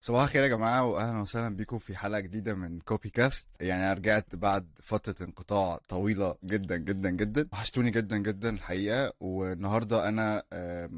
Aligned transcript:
صباح 0.00 0.22
الخير 0.22 0.42
يا 0.42 0.48
جماعة 0.48 0.84
وأهلا 0.84 1.20
وسهلا 1.20 1.56
بيكم 1.56 1.78
في 1.78 1.96
حلقة 1.96 2.20
جديدة 2.20 2.54
من 2.54 2.80
كوبي 2.80 3.10
كاست 3.10 3.46
يعني 3.60 3.82
أنا 3.84 3.92
رجعت 3.92 4.34
بعد 4.34 4.68
فترة 4.82 5.14
انقطاع 5.26 5.78
طويلة 5.88 6.34
جدا 6.44 6.76
جدا 6.76 7.10
جدا. 7.10 7.48
وحشتوني 7.52 7.90
جدا 7.90 8.16
جدا 8.18 8.50
الحقيقة. 8.50 9.12
والنهاردة 9.20 10.08
أنا 10.08 10.42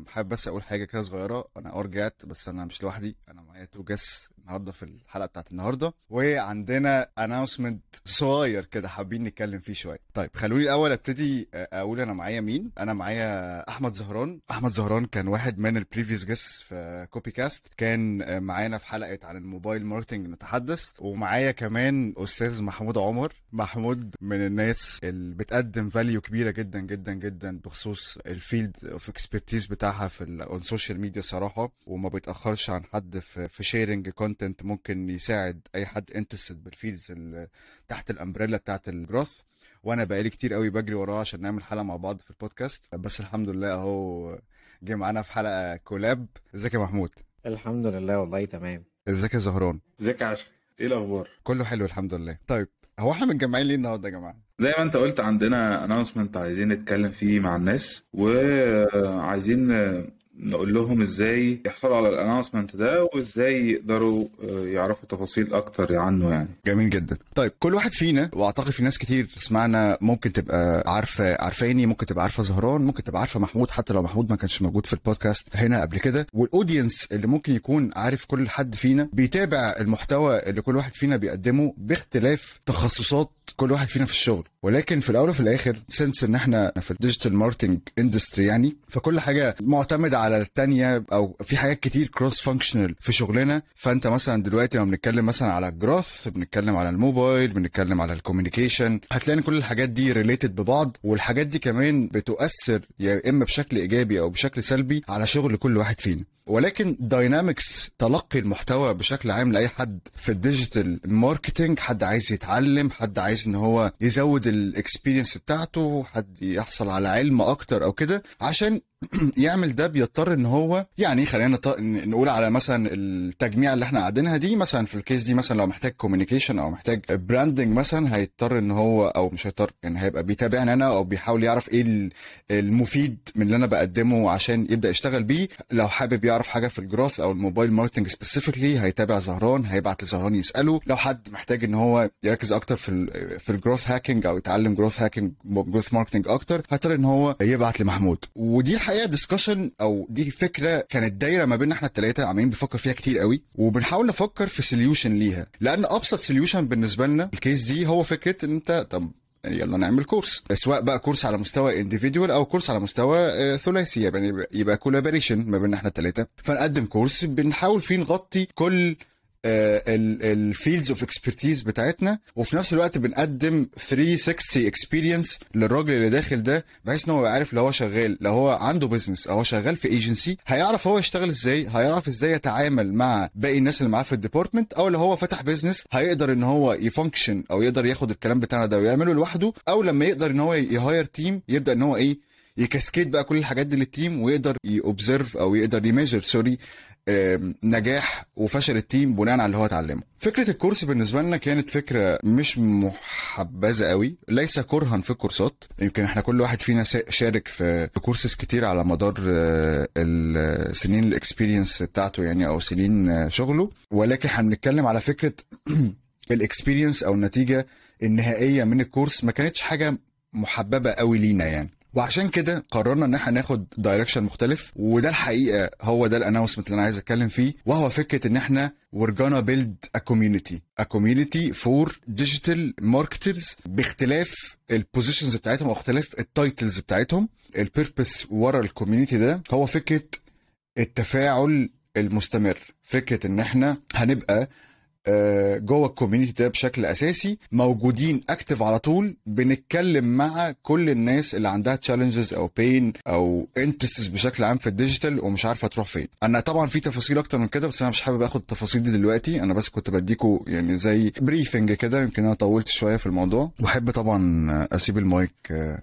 حابب 0.09 0.29
بس 0.29 0.49
أقول 0.49 0.63
حاجة 0.63 0.85
كده 0.85 1.03
صغيرة. 1.03 1.45
أنا 1.57 1.73
أه 1.77 1.81
رجعت 1.83 2.23
بس 2.27 2.49
أنا 2.49 2.65
مش 2.65 2.83
لوحدي. 2.83 3.17
أنا 3.29 3.43
معايا 3.43 3.65
two 3.65 3.83
guests 3.83 4.29
النهاردة 4.51 4.73
في 4.73 4.83
الحلقة 4.83 5.27
بتاعت 5.27 5.51
النهاردة. 5.51 5.93
وعندنا 6.11 7.09
announcement 7.19 7.83
صغير 8.05 8.65
كده 8.65 8.89
حابين 8.89 9.25
نتكلم 9.25 9.59
فيه 9.59 9.73
شوية. 9.73 9.99
طيب 10.15 10.31
خلوني 10.35 10.65
الأول 10.65 10.93
أبتدي 10.93 11.49
آه، 11.55 11.69
أقول 11.73 12.01
أنا 12.01 12.13
معايا 12.13 12.41
مين؟ 12.41 12.71
أنا 12.79 12.93
معايا 12.93 13.69
أحمد 13.69 13.93
زهران. 13.93 14.41
أحمد 14.51 14.73
زهران 14.73 15.07
كان 15.07 15.29
واحد 15.29 15.59
من 15.59 15.77
ال 15.77 15.82
previous 15.82 16.25
guests 16.25 16.61
في 16.61 17.07
كوبي 17.11 17.31
كاست 17.31 17.75
كان 17.77 18.23
آه، 18.23 18.39
معانا 18.39 18.79
في 18.79 18.87
حلقة 18.87 19.19
عن 19.23 19.37
ال 19.37 19.44
mobile 19.44 19.85
marketing 19.85 20.27
نتحدث 20.27 20.91
ومعايا 20.99 21.51
كمان 21.51 22.15
أستاذ 22.17 22.63
محمود 22.63 22.99
عمر. 22.99 23.33
محمود 23.53 24.15
من 24.21 24.47
الناس 24.47 24.99
اللي 25.05 25.35
بتقدم 25.35 25.89
value 25.91 26.21
كبيرة 26.21 26.51
جدا 26.51 26.81
جدا 26.81 27.13
جدا 27.13 27.59
بخصوص 27.65 28.19
ال 28.27 28.35
field 28.35 28.77
of 28.85 29.09
expertise 29.09 29.67
بتاعها 29.67 30.09
في 30.09 30.25
ال 30.25 30.36
social 30.36 31.01
media 31.01 31.23
صراحة. 31.23 31.73
وما 31.87 32.09
بيتأخرش 32.09 32.71
عن 32.71 32.85
حد 32.85 33.19
في 33.49 33.63
sharing 33.63 34.09
content 34.09 34.40
ممكن 34.63 35.09
يساعد 35.09 35.61
أي 35.75 35.87
حد 35.87 36.11
interested 36.17 36.65
بال 36.65 36.76
fields 36.76 37.11
اللي 37.11 37.49
تحت 37.89 38.11
ال 38.11 38.16
umbrella 38.16 38.57
بتاعت 38.57 38.89
ال 38.89 38.96
growth 38.96 39.41
وأنا 39.83 40.05
بقالي 40.05 40.31
كتير 40.31 40.55
قوي 40.55 40.71
بجري 40.71 40.95
وراه 40.95 41.21
عشان 41.21 41.41
نعمل 41.41 41.63
حلقة 41.63 41.83
مع 41.83 41.97
بعض 41.97 42.21
في 42.21 42.31
البودكاست 42.31 42.95
بس 42.95 43.21
الحمد 43.21 43.49
لله 43.49 43.73
أهو 43.73 44.39
جه 44.83 44.95
معانا 44.95 45.23
في 45.23 45.33
حلقة 45.33 45.77
collab 45.77 46.27
إزيك 46.55 46.75
يا 46.75 46.79
محمود؟ 46.79 47.11
الحمد 47.47 47.87
لله 47.87 48.19
والله 48.19 48.45
تمام. 48.45 48.85
إزيك 49.09 49.35
يا 49.35 49.39
زهران؟ 49.39 49.81
إزيك 50.01 50.21
يا 50.21 50.27
عشري 50.27 50.49
إيه 50.81 50.87
الأخبار؟ 50.87 51.29
كله 51.43 51.65
حلو 51.65 51.85
الحمد 51.85 52.15
لله. 52.15 52.39
طيب 52.47 52.69
هو 53.01 53.13
إحنا 53.13 53.27
متجمعين 53.27 53.67
ليه 53.67 53.75
النهارده 53.75 54.09
يا 54.09 54.13
جماعة؟ 54.13 54.37
زي 54.59 54.69
ما 54.69 54.83
أنت 54.83 54.97
قلت 54.97 55.21
عندنا 55.21 55.85
announcement 55.85 56.37
عايزين 56.37 56.69
نتكلم 56.69 57.11
فيه 57.11 57.41
مع 57.41 57.57
الناس 57.57 58.05
وعايزين 58.13 59.71
نقول 60.43 60.75
لهم 60.75 61.01
إزاي 61.01 61.63
يحصلوا 61.67 61.97
على 61.97 62.09
ال 62.09 62.14
announcement 62.14 62.77
ده 62.77 63.05
وإزاي 63.15 63.71
يقدروا 63.71 64.25
يعرفوا 64.65 65.09
تفاصيل 65.09 65.55
أكتر 65.55 65.97
عنه 65.97 66.31
يعني. 66.31 66.49
جميل 66.67 66.91
جدا. 66.91 67.17
طيب 67.35 67.53
كل 67.59 67.75
واحد 67.75 67.93
فينا 67.93 68.31
وأعتقد 68.33 68.71
في 68.71 68.83
ناس 68.83 68.99
كتير 68.99 69.25
تسمعنا 69.37 69.99
ممكن 70.01 70.33
تبقى 70.33 70.83
عارفة 70.95 71.43
عارفاني 71.43 71.87
ممكن 71.87 72.07
تبقى 72.07 72.23
عارفة 72.23 72.43
زهران 72.43 72.81
ممكن 72.83 73.03
تبقى 73.05 73.21
عارفة 73.21 73.41
محمود 73.41 73.71
حتى 73.71 73.93
لو 73.93 74.03
محمود 74.03 74.31
ما 74.31 74.37
كانش 74.37 74.63
موجود 74.63 74.87
في 74.87 74.93
البودكاست 74.93 75.49
هنا 75.57 75.81
قبل 75.81 75.99
كده. 75.99 76.27
وال 76.33 76.48
audience 76.48 77.09
اللي 77.13 77.27
ممكن 77.27 77.55
يكون 77.55 77.91
عارف 77.97 78.25
كل 78.25 78.49
حد 78.49 78.75
فينا 78.75 79.09
بيتابع 79.13 79.75
المحتوى 79.81 80.39
اللي 80.39 80.63
كل 80.63 80.77
واحد 80.77 80.93
فينا 80.95 81.17
بيقدمه 81.17 81.75
باختلاف 81.77 82.61
تخصصات 82.67 83.31
كل 83.57 83.73
واحد 83.73 83.87
فينا 83.87 84.05
في 84.05 84.13
الشغل. 84.13 84.49
ولكن 84.63 85.01
في 85.01 85.11
الأول 85.11 85.29
وفي 85.31 85.41
الآخر 85.41 85.77
since 85.89 86.25
إن 86.25 86.35
إحنا 86.35 86.73
في 86.81 86.91
ال 86.91 86.96
digital 86.96 87.35
marketing 87.35 87.79
industry 87.99 88.47
يعني 88.47 88.77
فكل 88.89 89.21
حاجة 89.21 89.57
معتمدة 89.61 90.19
على 90.19 90.37
التانية 90.41 91.05
أو 91.13 91.37
في 91.45 91.57
حاجات 91.57 91.81
كتير 91.81 92.07
cross 92.07 92.41
functional 92.41 92.95
في 93.01 93.13
شغلنا. 93.13 93.63
فأنت 93.75 94.07
مثلا 94.07 94.43
دلوقتي 94.43 94.79
لما 94.79 94.87
بنتكلم 94.91 95.27
مثلا 95.27 95.53
على 95.53 95.69
ال 95.69 95.77
growth 95.77 96.29
بنتكلم 96.29 96.77
على 96.77 96.89
الموبايل 96.89 97.49
بنتكلم 97.49 98.01
على 98.01 98.13
ال 98.13 98.19
communication 98.19 99.01
هتلاقي 99.13 99.39
إن 99.39 99.43
كل 99.43 99.57
الحاجات 99.57 99.89
دي 99.89 100.13
related 100.13 100.55
ببعض. 100.55 100.97
والحاجات 101.03 101.47
دي 101.47 101.59
كمان 101.59 102.07
بتؤثر 102.09 102.81
يا 103.01 103.29
إما 103.29 103.45
بشكل 103.45 103.77
إيجابي 103.77 104.21
أو 104.21 104.31
بشكل 104.31 104.63
سلبي 104.63 105.03
على 105.09 105.27
شغل 105.27 105.57
كل 105.57 105.77
واحد 105.77 106.01
فينا. 106.01 106.25
ولكن 106.47 106.97
dynamics 107.01 107.91
تلقي 107.99 108.39
المحتوى 108.39 108.95
بشكل 108.95 109.31
عام 109.31 109.53
لأي 109.53 109.69
حد 109.69 109.99
في 110.17 110.33
ال 110.33 110.41
digital 110.41 111.01
marketing 111.05 111.79
حد 111.79 112.03
عايز 112.03 112.33
يتعلم 112.33 112.91
حد 112.91 113.19
عايز 113.19 113.40
إن 113.47 113.55
هو 113.55 113.93
يزود 114.01 114.47
ال 114.47 114.55
experience 114.55 115.39
بتاعته 115.39 116.05
حد 116.13 116.43
يحصل 116.43 116.89
على 116.89 117.09
علم 117.09 117.43
أكتر 117.43 117.85
أو 117.85 117.93
كده 117.93 118.23
عشان 118.41 118.81
يعمل 119.37 119.75
ده 119.77 119.87
بيضطر 119.87 120.33
إن 120.33 120.47
هو 120.47 120.87
يعني 120.99 121.27
خلينا 121.27 121.59
نقول 121.79 122.29
على 122.29 122.51
مثلا 122.51 122.89
التجميع 122.93 123.73
اللي 123.75 123.85
إحنا 123.85 124.01
قاعدينها 124.01 124.37
دي 124.37 124.57
مثلا 124.57 124.87
في 124.87 124.95
ال 124.95 125.00
case 125.00 125.23
دي 125.23 125.35
مثلا 125.35 125.57
لو 125.59 125.67
محتاج 125.67 125.93
communication 125.93 126.59
أو 126.59 126.71
محتاج 126.71 127.01
branding 127.13 127.77
مثلا 127.77 128.17
هيضطر 128.17 128.59
إن 128.59 128.71
هو 128.71 129.09
أو 129.09 129.31
مش 129.31 129.47
هيضطر 129.47 129.71
يعني 129.83 130.03
هيبقى 130.03 130.23
بيتابعني 130.23 130.73
أنا 130.73 130.87
أو 130.87 131.05
بيحاول 131.05 131.45
يعرف 131.45 131.69
إيه 131.69 131.83
ال- 131.83 132.13
المفيد 132.51 133.17
من 133.37 133.43
اللي 133.43 133.57
أنا 133.57 133.67
بقدمه 133.67 134.31
عشان 134.31 134.67
يبدأ 134.71 134.89
يشتغل 134.91 135.23
بيه. 135.23 135.49
لو 135.73 135.89
حابب 135.89 136.25
يعرف 136.25 136.49
حاجة 136.49 136.69
في 136.69 136.79
ال 136.79 136.85
growth 136.85 137.21
أو 137.21 137.33
ال 137.33 137.38
mobile 137.38 137.73
marketing 137.73 138.07
specifically 138.09 138.81
هيتابع 138.81 139.19
زهران 139.19 139.65
هيبعت 139.65 140.03
لزهران 140.05 140.35
يسأله. 140.35 140.81
لو 140.87 140.97
حد 140.97 141.29
محتاج 141.33 141.65
إن 141.65 141.75
هو 141.75 142.11
يركز 142.23 142.53
أكتر 142.53 142.77
في 142.77 143.07
في 143.39 143.51
ال 143.53 143.58
growth 143.58 143.91
hacking 143.91 144.27
أو 144.27 144.39
يتعلم 144.39 144.75
growth 144.75 145.01
hacking 145.03 145.33
growth 145.45 145.95
marketing 145.95 146.29
أكتر 146.29 146.63
هيضطر 146.71 146.95
إن 146.95 147.05
هو 147.05 147.37
يبعت 147.41 147.81
لمحمود. 147.81 148.19
ودي 148.37 148.79
الحقيقة 148.91 149.11
discussion 149.11 149.71
أو 149.81 150.07
دي 150.11 150.31
فكرة 150.31 150.81
كانت 150.89 151.13
دايرة 151.13 151.45
ما 151.45 151.57
بيننا 151.57 151.75
إحنا 151.75 151.89
الثلاثه 151.89 152.25
عمالين 152.25 152.49
بنفكر 152.49 152.79
فيها 152.79 152.93
كتير 152.93 153.19
قوي 153.19 153.43
وبنحاول 153.55 154.07
نفكر 154.07 154.47
في 154.47 154.63
solution 154.63 155.15
ليها. 155.15 155.47
لأن 155.61 155.85
أبسط 155.85 156.19
solution 156.19 156.69
بالنسبة 156.69 157.07
لنا 157.07 157.31
ال 157.35 157.40
case 157.40 157.63
دي 157.63 157.87
هو 157.87 158.03
فكرة 158.03 158.45
إن 158.45 158.51
أنت 158.55 158.87
طب 158.91 159.11
يلا 159.45 159.77
نعمل 159.79 160.05
course 160.05 160.43
سواء 160.55 160.81
بقى 160.81 160.99
course 160.99 161.25
على 161.25 161.39
مستوى 161.39 161.85
individual 161.85 162.31
أو 162.31 162.45
course 162.45 162.71
على 162.71 162.81
مستوى 162.81 163.19
آه، 163.19 163.57
ثلاثي 163.57 164.03
يعني 164.03 164.47
يبقى 164.53 164.77
collaboration 164.77 165.45
ما 165.51 165.59
بيننا 165.59 165.77
إحنا 165.77 165.89
الثلاثه 165.89 166.27
فنقدم 166.37 166.87
course 166.87 167.25
بنحاول 167.25 167.81
فيه 167.81 167.97
نغطي 167.97 168.47
كل 168.55 168.97
ال 169.47 169.67
fields 169.67 170.91
of 170.91 171.03
expertise 171.03 171.63
بتاعتنا 171.63 172.19
وفي 172.37 172.57
نفس 172.57 172.73
الوقت 172.73 172.99
بنقدم 172.99 173.67
360 173.79 174.67
experience 174.67 175.39
للراجل 175.55 175.93
اللي 175.93 176.11
داخل 176.11 176.43
ده 176.43 176.65
بحيث 176.85 177.05
إن 177.09 177.15
هو 177.15 177.19
يبقى 177.21 177.33
عارف 177.33 177.53
لو 177.53 177.63
هو 177.63 177.71
شغال 177.71 178.19
لو 178.21 178.33
هو 178.33 178.51
عنده 178.51 178.87
business 178.87 179.27
أو 179.27 179.37
هو 179.37 179.43
شغال 179.45 179.77
في 179.77 179.89
ايجنسي 179.89 180.37
هيعرف 180.47 180.87
هو 180.87 180.99
يشتغل 180.99 181.29
إزاي 181.29 181.67
هيعرف 181.69 182.09
إزاي 182.09 182.33
يتعامل 182.33 182.95
مع 182.95 183.29
باقي 183.35 183.59
الناس 183.59 183.81
اللي 183.81 183.93
معاه 183.93 184.03
في 184.03 184.13
ال 184.13 184.18
department 184.18 184.73
أو 184.73 184.89
لو 184.89 184.99
هو 184.99 185.17
فتح 185.17 185.43
business 185.43 185.85
هيقدر 185.93 186.33
إن 186.33 186.43
هو 186.43 186.73
ي 186.73 186.81
function 186.81 187.45
أو 187.51 187.63
يقدر 187.63 187.87
ياخد 187.87 188.11
الكلام 188.11 188.41
بتاعنا 188.41 188.67
ده 188.67 188.79
ويعمله 188.79 189.13
لوحده 189.15 189.53
أو 189.69 189.83
لما 189.83 190.05
يقدر 190.05 190.31
إن 190.31 190.41
هو 190.41 190.55
ي 190.55 190.65
hire 190.65 191.05
team 191.05 191.43
يبدأ 191.49 191.73
إن 191.73 191.83
هو 191.83 191.97
إيه 191.97 192.31
ي 192.57 192.63
cascade 192.63 193.11
بقى 193.11 193.25
كل 193.25 193.37
الحاجات 193.37 193.67
دي 193.67 193.77
لل 193.77 193.92
team 193.92 194.23
ويقدر 194.23 194.57
ي 194.65 194.74
observe 194.74 195.37
أو 195.37 195.55
يقدر 195.55 195.87
ي 195.87 195.91
measure 195.91 196.21
sorry 196.23 196.59
نجاح 197.65 198.25
وفشل 198.37 198.77
ال 198.77 198.84
team 198.84 199.15
بناء 199.15 199.35
على 199.35 199.47
اللي 199.47 199.57
هو 199.57 199.65
اتعلمه. 199.65 200.03
فكرة 200.19 200.51
ال 200.51 200.56
course 200.56 200.85
بالنسبة 200.85 201.23
لنا 201.23 201.37
كانت 201.37 201.69
فكرة 201.69 202.19
مش 202.25 202.59
محبذة 202.59 203.85
قوي. 203.85 204.17
ليس 204.29 204.61
كرها 204.61 204.99
في 204.99 205.11
الكورسات. 205.11 205.65
يمكن 205.83 206.05
إحنا 206.05 206.23
كل 206.23 206.41
واحد 206.41 206.61
فينا 206.61 206.85
شارك 207.09 207.49
في 207.49 207.89
في 207.95 208.01
كورسز 208.01 208.35
كتير 208.35 208.65
على 208.65 208.85
مدار 208.85 209.15
آه، 209.29 209.89
السنين 209.97 211.05
ال 211.05 211.12
experience 211.12 211.83
بتاعته 211.83 212.25
يعني 212.25 212.47
أو 212.47 212.61
سنين 212.61 213.11
آه، 213.11 213.29
شغله. 213.29 213.71
ولكن 213.91 214.29
إحنا 214.29 214.49
بنتكلم 214.49 214.87
على 214.87 215.01
فكرة 215.01 215.33
ال 216.31 216.37
experience 216.37 217.03
أو 217.03 217.15
النتيجة 217.15 217.67
النهائية 218.03 218.65
من 218.65 218.81
ال 218.81 218.87
course 218.87 219.25
ما 219.25 219.33
كانتش 219.33 219.63
حاجة 219.63 219.99
محببة 220.33 220.91
قوي 220.91 221.19
لينا 221.19 221.45
يعني. 221.47 221.71
وعشان 221.95 222.29
كده 222.29 222.65
قررنا 222.71 223.05
ان 223.07 223.15
إحنا 223.15 223.31
ناخد 223.33 223.67
direction 223.79 224.23
مختلف 224.23 224.73
وده 224.77 225.09
الحقيقة 225.09 225.71
هو 225.83 226.07
ده 226.07 226.17
ال 226.17 226.20
announcement 226.20 226.67
اللي 226.67 226.75
أنا 226.75 226.85
عايز 226.85 226.99
أتكلم 226.99 227.29
فيه 227.29 227.53
وهو 227.67 227.89
فكرة 227.89 228.27
إن 228.27 228.37
إحنا 228.37 228.73
we're 228.97 229.11
gonna 229.15 229.43
build 229.51 229.89
a 229.99 230.01
community. 230.13 230.55
A 230.81 230.85
community 230.85 231.53
for 231.53 231.89
digital 232.15 232.73
marketers 232.83 233.55
باختلاف 233.67 234.57
ال 234.71 234.77
positions 234.77 235.37
بتاعتهم 235.37 235.67
أو 235.69 235.73
اختلاف 235.73 236.09
ال 236.19 236.27
titles 236.27 236.79
بتاعتهم. 236.79 237.29
ال 237.59 237.67
purpose 237.67 238.27
ورا 238.31 238.61
ال 238.61 238.66
community 238.66 239.19
ده 239.19 239.43
هو 239.51 239.67
فكرة 239.67 240.03
التفاعل 240.79 241.69
المستمر. 241.97 242.59
فكرة 242.83 243.27
إن 243.27 243.41
إحنا 243.41 243.77
هنبقى 243.95 244.49
جوه 245.59 245.87
ال 245.87 245.91
community 245.91 246.33
ده 246.33 246.49
بشكل 246.49 246.85
أساسي. 246.85 247.39
موجودين 247.53 248.21
active 248.31 248.63
على 248.63 248.79
طول. 248.79 249.17
بنتكلم 249.27 250.05
مع 250.05 250.55
كل 250.63 250.91
الناس 250.91 251.35
اللي 251.35 251.49
عندها 251.49 251.77
challenges 251.77 252.35
أو 252.35 252.51
pain 252.57 252.93
أو 253.07 253.49
interests 253.57 254.07
بشكل 254.07 254.45
عام 254.45 254.59
في 254.59 254.67
ال 254.67 254.73
digital 254.73 255.21
ومش 255.25 255.45
عارفة 255.45 255.69
تروح 255.69 255.87
فين. 255.87 256.09
أنا 256.23 256.41
طبعا 256.41 256.67
في 256.67 256.81
تفاصيل 256.81 257.19
أكتر 257.19 257.39
من 257.39 257.49
كده 257.49 257.69
بس 257.69 257.83
أنا 257.83 257.91
مش 257.91 258.01
حابب 258.01 258.23
آخد 258.23 258.41
التفاصيل 258.41 258.83
دي 258.83 258.91
دلوقتي. 258.91 259.43
أنا 259.43 259.55
بس 259.55 259.69
كنت 259.69 259.91
بديكوا 259.91 260.39
يعني 260.47 260.77
زي 260.77 261.13
briefing 261.21 261.73
كده 261.73 262.03
يمكن 262.03 262.25
أنا 262.25 262.35
طولت 262.35 262.69
شوية 262.69 262.97
في 262.97 263.07
الموضوع. 263.07 263.51
وأحب 263.61 263.91
طبعا 263.91 264.69
أسيب 264.73 264.99
المايك 264.99 265.33
آه، 265.51 265.79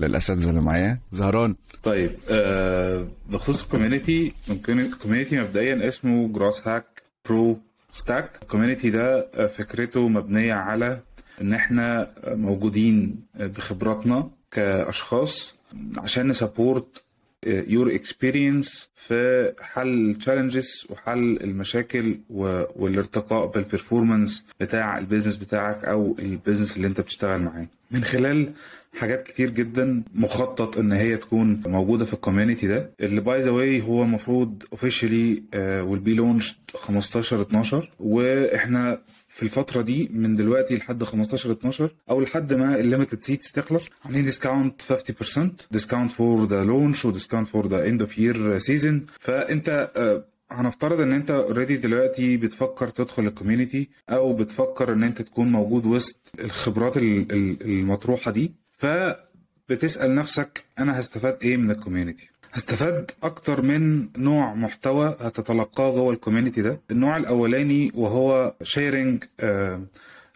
للأساتذة 0.00 0.50
اللي 0.50 0.60
معايا. 0.60 0.98
زهران. 1.12 1.56
طيب 1.82 2.16
آه 2.30 3.08
بخصوص 3.30 3.62
ال 3.62 3.69
community 3.69 4.32
ال 4.50 4.59
community 4.59 5.40
مبدئيا 5.40 5.88
اسمه 5.88 6.28
growth 6.28 6.68
hack 6.68 7.02
pro 7.28 7.58
stack 7.92 8.30
ال 8.42 8.47
community 8.47 8.90
ده 8.90 9.28
آه، 9.34 9.46
فكرته 9.46 10.08
مبنية 10.08 10.54
على 10.54 11.00
إن 11.40 11.52
إحنا 11.54 12.10
موجودين 12.26 13.20
بخبراتنا 13.34 14.30
كأشخاص 14.50 15.56
عشان 15.96 16.28
ن 16.28 16.37
support 16.37 17.02
your 17.46 17.94
experience 17.94 18.88
في 18.94 19.52
حل 19.60 20.10
ال 20.10 20.17
challenges 20.17 20.86
وحل 20.90 21.38
المشاكل 21.42 22.18
والارتقاء 22.30 23.46
بال 23.46 23.61
performance 23.61 24.44
بتاع 24.60 24.98
ال 24.98 25.02
business 25.02 25.36
بتاعك 25.36 25.84
أو 25.84 26.16
ال 26.18 26.24
business 26.24 26.76
اللي 26.76 26.86
أنت 26.88 27.00
بتشتغل 27.00 27.40
معاه. 27.42 27.66
من 27.90 28.04
خلال 28.04 28.52
حاجات 28.98 29.22
كتير 29.26 29.50
جدا 29.50 30.02
مخطط 30.14 30.78
إن 30.78 30.92
هي 30.92 31.16
تكون 31.16 31.62
موجودة 31.66 32.04
في 32.04 32.14
ال 32.14 32.19
community 32.19 32.66
ده. 32.66 32.90
اللي 33.00 33.20
by 33.20 33.40
the 33.40 33.50
way 33.50 33.82
هو 33.82 34.02
المفروض 34.02 34.62
officially 34.72 35.42
will 35.56 36.00
be 36.00 36.14
launched 36.14 36.56
15 36.74 37.42
12 37.42 37.90
وإحنا 38.00 39.02
في 39.28 39.42
الفترة 39.42 39.82
دي 39.82 40.10
من 40.12 40.34
دلوقتي 40.36 40.76
لحد 40.76 41.04
15 41.04 41.52
12 41.52 41.90
أو 42.10 42.20
لحد 42.20 42.54
ما 42.54 42.80
ال 42.80 42.85
limited 42.85 43.20
seats 43.20 43.52
تخلص 43.52 43.90
عاملين 44.04 44.24
discount 44.24 44.82
50% 44.82 45.48
discount 45.70 46.10
for 46.10 46.46
the 46.46 46.64
launch 46.64 47.04
و 47.04 47.09
discount 47.09 47.46
for 47.48 47.68
the 47.68 47.88
end 47.88 48.00
of 48.00 48.18
year 48.18 48.58
season 48.58 49.06
فأنت 49.20 49.90
آه، 49.96 50.24
هنفترض 50.50 51.00
إن 51.00 51.12
أنت 51.12 51.30
already 51.30 51.76
دلوقتي 51.76 52.36
بتفكر 52.36 52.88
تدخل 52.88 53.26
ال 53.26 53.32
community 53.32 53.88
أو 54.10 54.32
بتفكر 54.32 54.92
إن 54.92 55.02
أنت 55.02 55.22
تكون 55.22 55.52
موجود 55.52 55.86
وسط 55.86 56.32
الخبرات 56.40 56.96
ال- 56.96 57.32
ال- 57.32 57.62
المطروحة 57.62 58.30
دي. 58.30 58.52
فبتسأل 58.78 60.14
نفسك 60.14 60.64
أنا 60.78 61.00
هستفاد 61.00 61.38
إيه 61.42 61.56
من 61.56 61.70
ال 61.70 61.76
community 61.76 62.28
هستفاد 62.52 63.10
أكتر 63.22 63.62
من 63.62 64.08
نوع 64.16 64.54
محتوى 64.54 65.16
هتتلقاه 65.20 65.90
جوه 65.94 66.12
ال 66.12 66.17
community 66.17 66.62
ده. 66.62 66.80
النوع 66.90 67.16
الأولاني 67.16 67.92
وهو 67.94 68.54
sharing 68.64 69.18
uh, 69.42 69.78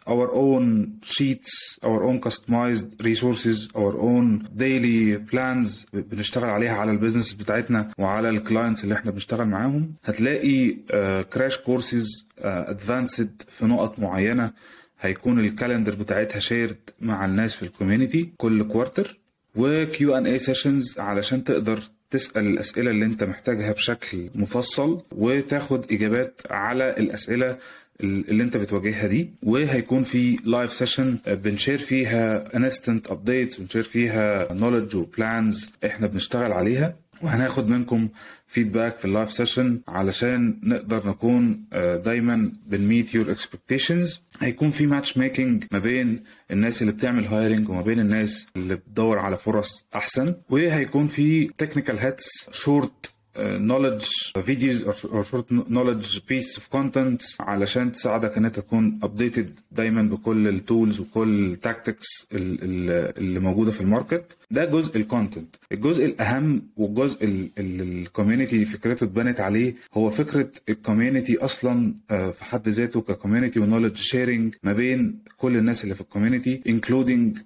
our 0.09 0.29
own 0.33 0.87
sheets 1.15 1.51
our 1.83 2.01
own 2.09 2.19
customized 2.29 2.87
resources 3.03 3.57
our 3.75 3.93
own 4.09 4.47
daily 4.57 5.17
plans 5.31 5.85
بنشتغل 5.93 6.49
عليها 6.49 6.73
على 6.73 6.91
ال 6.91 6.96
business 6.96 7.33
بتاعتنا 7.33 7.91
وعلى 7.97 8.29
ال 8.29 8.36
clients 8.36 8.83
اللي 8.83 8.95
إحنا 8.95 9.11
بنشتغل 9.11 9.47
معاهم. 9.47 9.93
هتلاقي 10.05 10.71
crash 11.33 11.57
courses 11.57 12.07
advanced 12.37 13.41
في 13.49 13.65
نقط 13.65 13.99
معينة. 13.99 14.51
هيكون 15.03 15.39
ال 15.39 15.45
calendar 15.45 15.95
بتاعتها 15.95 16.39
shared 16.39 16.77
مع 17.01 17.25
الناس 17.25 17.55
في 17.55 17.63
ال 17.63 17.70
community 17.70 18.29
كل 18.37 18.63
quarter 18.67 19.19
و 19.55 19.86
Q 19.86 20.17
and 20.17 20.25
A 20.27 20.39
sessions 20.39 20.99
علشان 20.99 21.43
تقدر 21.43 21.79
تسأل 22.11 22.47
الأسئلة 22.47 22.91
اللي 22.91 23.05
انت 23.05 23.23
محتاجها 23.23 23.71
بشكل 23.71 24.29
مفصل 24.35 25.01
وتاخد 25.11 25.91
إجابات 25.91 26.41
على 26.49 26.89
الأسئلة 26.89 27.57
اللي 28.01 28.43
انت 28.43 28.57
بتواجهها 28.57 29.07
دي. 29.07 29.31
وهيكون 29.43 30.03
في 30.03 30.37
live 30.45 30.73
session 30.73 31.17
بن 31.27 31.41
share 31.41 31.77
فيها 31.77 32.55
instant 32.57 33.11
updates 33.11 33.57
بن 33.59 33.66
share 33.66 33.83
فيها 33.83 34.53
knowledge 34.53 34.95
و 34.95 35.08
plans 35.08 35.71
إحنا 35.85 36.07
بنشتغل 36.07 36.51
عليها. 36.51 36.95
وهناخد 37.21 37.67
منكم 37.69 38.09
feedback 38.47 38.95
في 38.95 39.05
ال 39.05 39.10
live 39.10 39.31
session 39.33 39.81
علشان 39.87 40.59
نقدر 40.63 41.09
نكون 41.09 41.65
آه، 41.73 41.97
دايما 41.97 42.51
بن 42.65 42.82
meet 42.82 43.15
your 43.15 43.31
expectations 43.31 44.23
هيكون 44.39 44.69
في 44.69 44.87
match 44.87 45.17
making 45.17 45.63
ما 45.71 45.79
بين 45.79 46.23
الناس 46.51 46.81
اللي 46.81 46.93
بتعمل 46.93 47.25
hiring 47.25 47.69
وما 47.69 47.81
بين 47.81 47.99
الناس 47.99 48.47
اللي 48.55 48.75
بتدور 48.75 49.19
على 49.19 49.37
فرص 49.37 49.85
أحسن 49.95 50.35
وهيكون 50.49 51.07
في 51.07 51.47
technical 51.57 51.99
hacks 51.99 52.29
short 52.51 53.11
knowledge 53.37 54.01
videos 54.43 54.85
أو 55.05 55.23
short 55.23 55.51
knowledge 55.51 56.19
piece 56.29 56.55
of 56.55 56.67
content 56.67 57.21
علشان 57.39 57.91
تساعدك 57.91 58.37
إن 58.37 58.45
أنت 58.45 58.59
تكون 58.59 58.99
updated 59.03 59.53
دايما 59.71 60.01
بكل 60.01 60.47
ال 60.47 60.56
tools 60.56 60.99
وكل 60.99 61.51
ال 61.53 61.60
tactics 61.60 62.07
اللي 62.33 63.39
موجودة 63.39 63.71
في 63.71 63.81
ال 63.81 63.88
market. 63.88 64.37
ده 64.51 64.65
جزء 64.65 64.97
ال 64.97 65.04
content 65.04 65.55
الجزء 65.71 66.05
الأهم 66.05 66.61
والجزء 66.77 67.25
اللي 67.25 67.83
ال 67.83 67.91
community 67.91 68.65
فكرته 68.65 69.03
اتبنت 69.03 69.39
عليه 69.39 69.75
هو 69.93 70.09
فكرة 70.09 70.51
ال 70.69 70.76
community 70.76 71.37
أصلا 71.37 71.93
آه، 72.11 72.29
في 72.29 72.43
حد 72.45 72.69
ذاته 72.69 73.01
ك 73.01 73.07
community 73.07 73.59
و 73.59 73.63
knowledge 73.63 73.95
sharing 73.95 74.55
ما 74.63 74.73
بين 74.73 75.19
كل 75.37 75.57
الناس 75.57 75.83
اللي 75.83 75.95
في 75.95 76.01
ال 76.01 76.07
community 76.07 76.61
including 76.67 77.37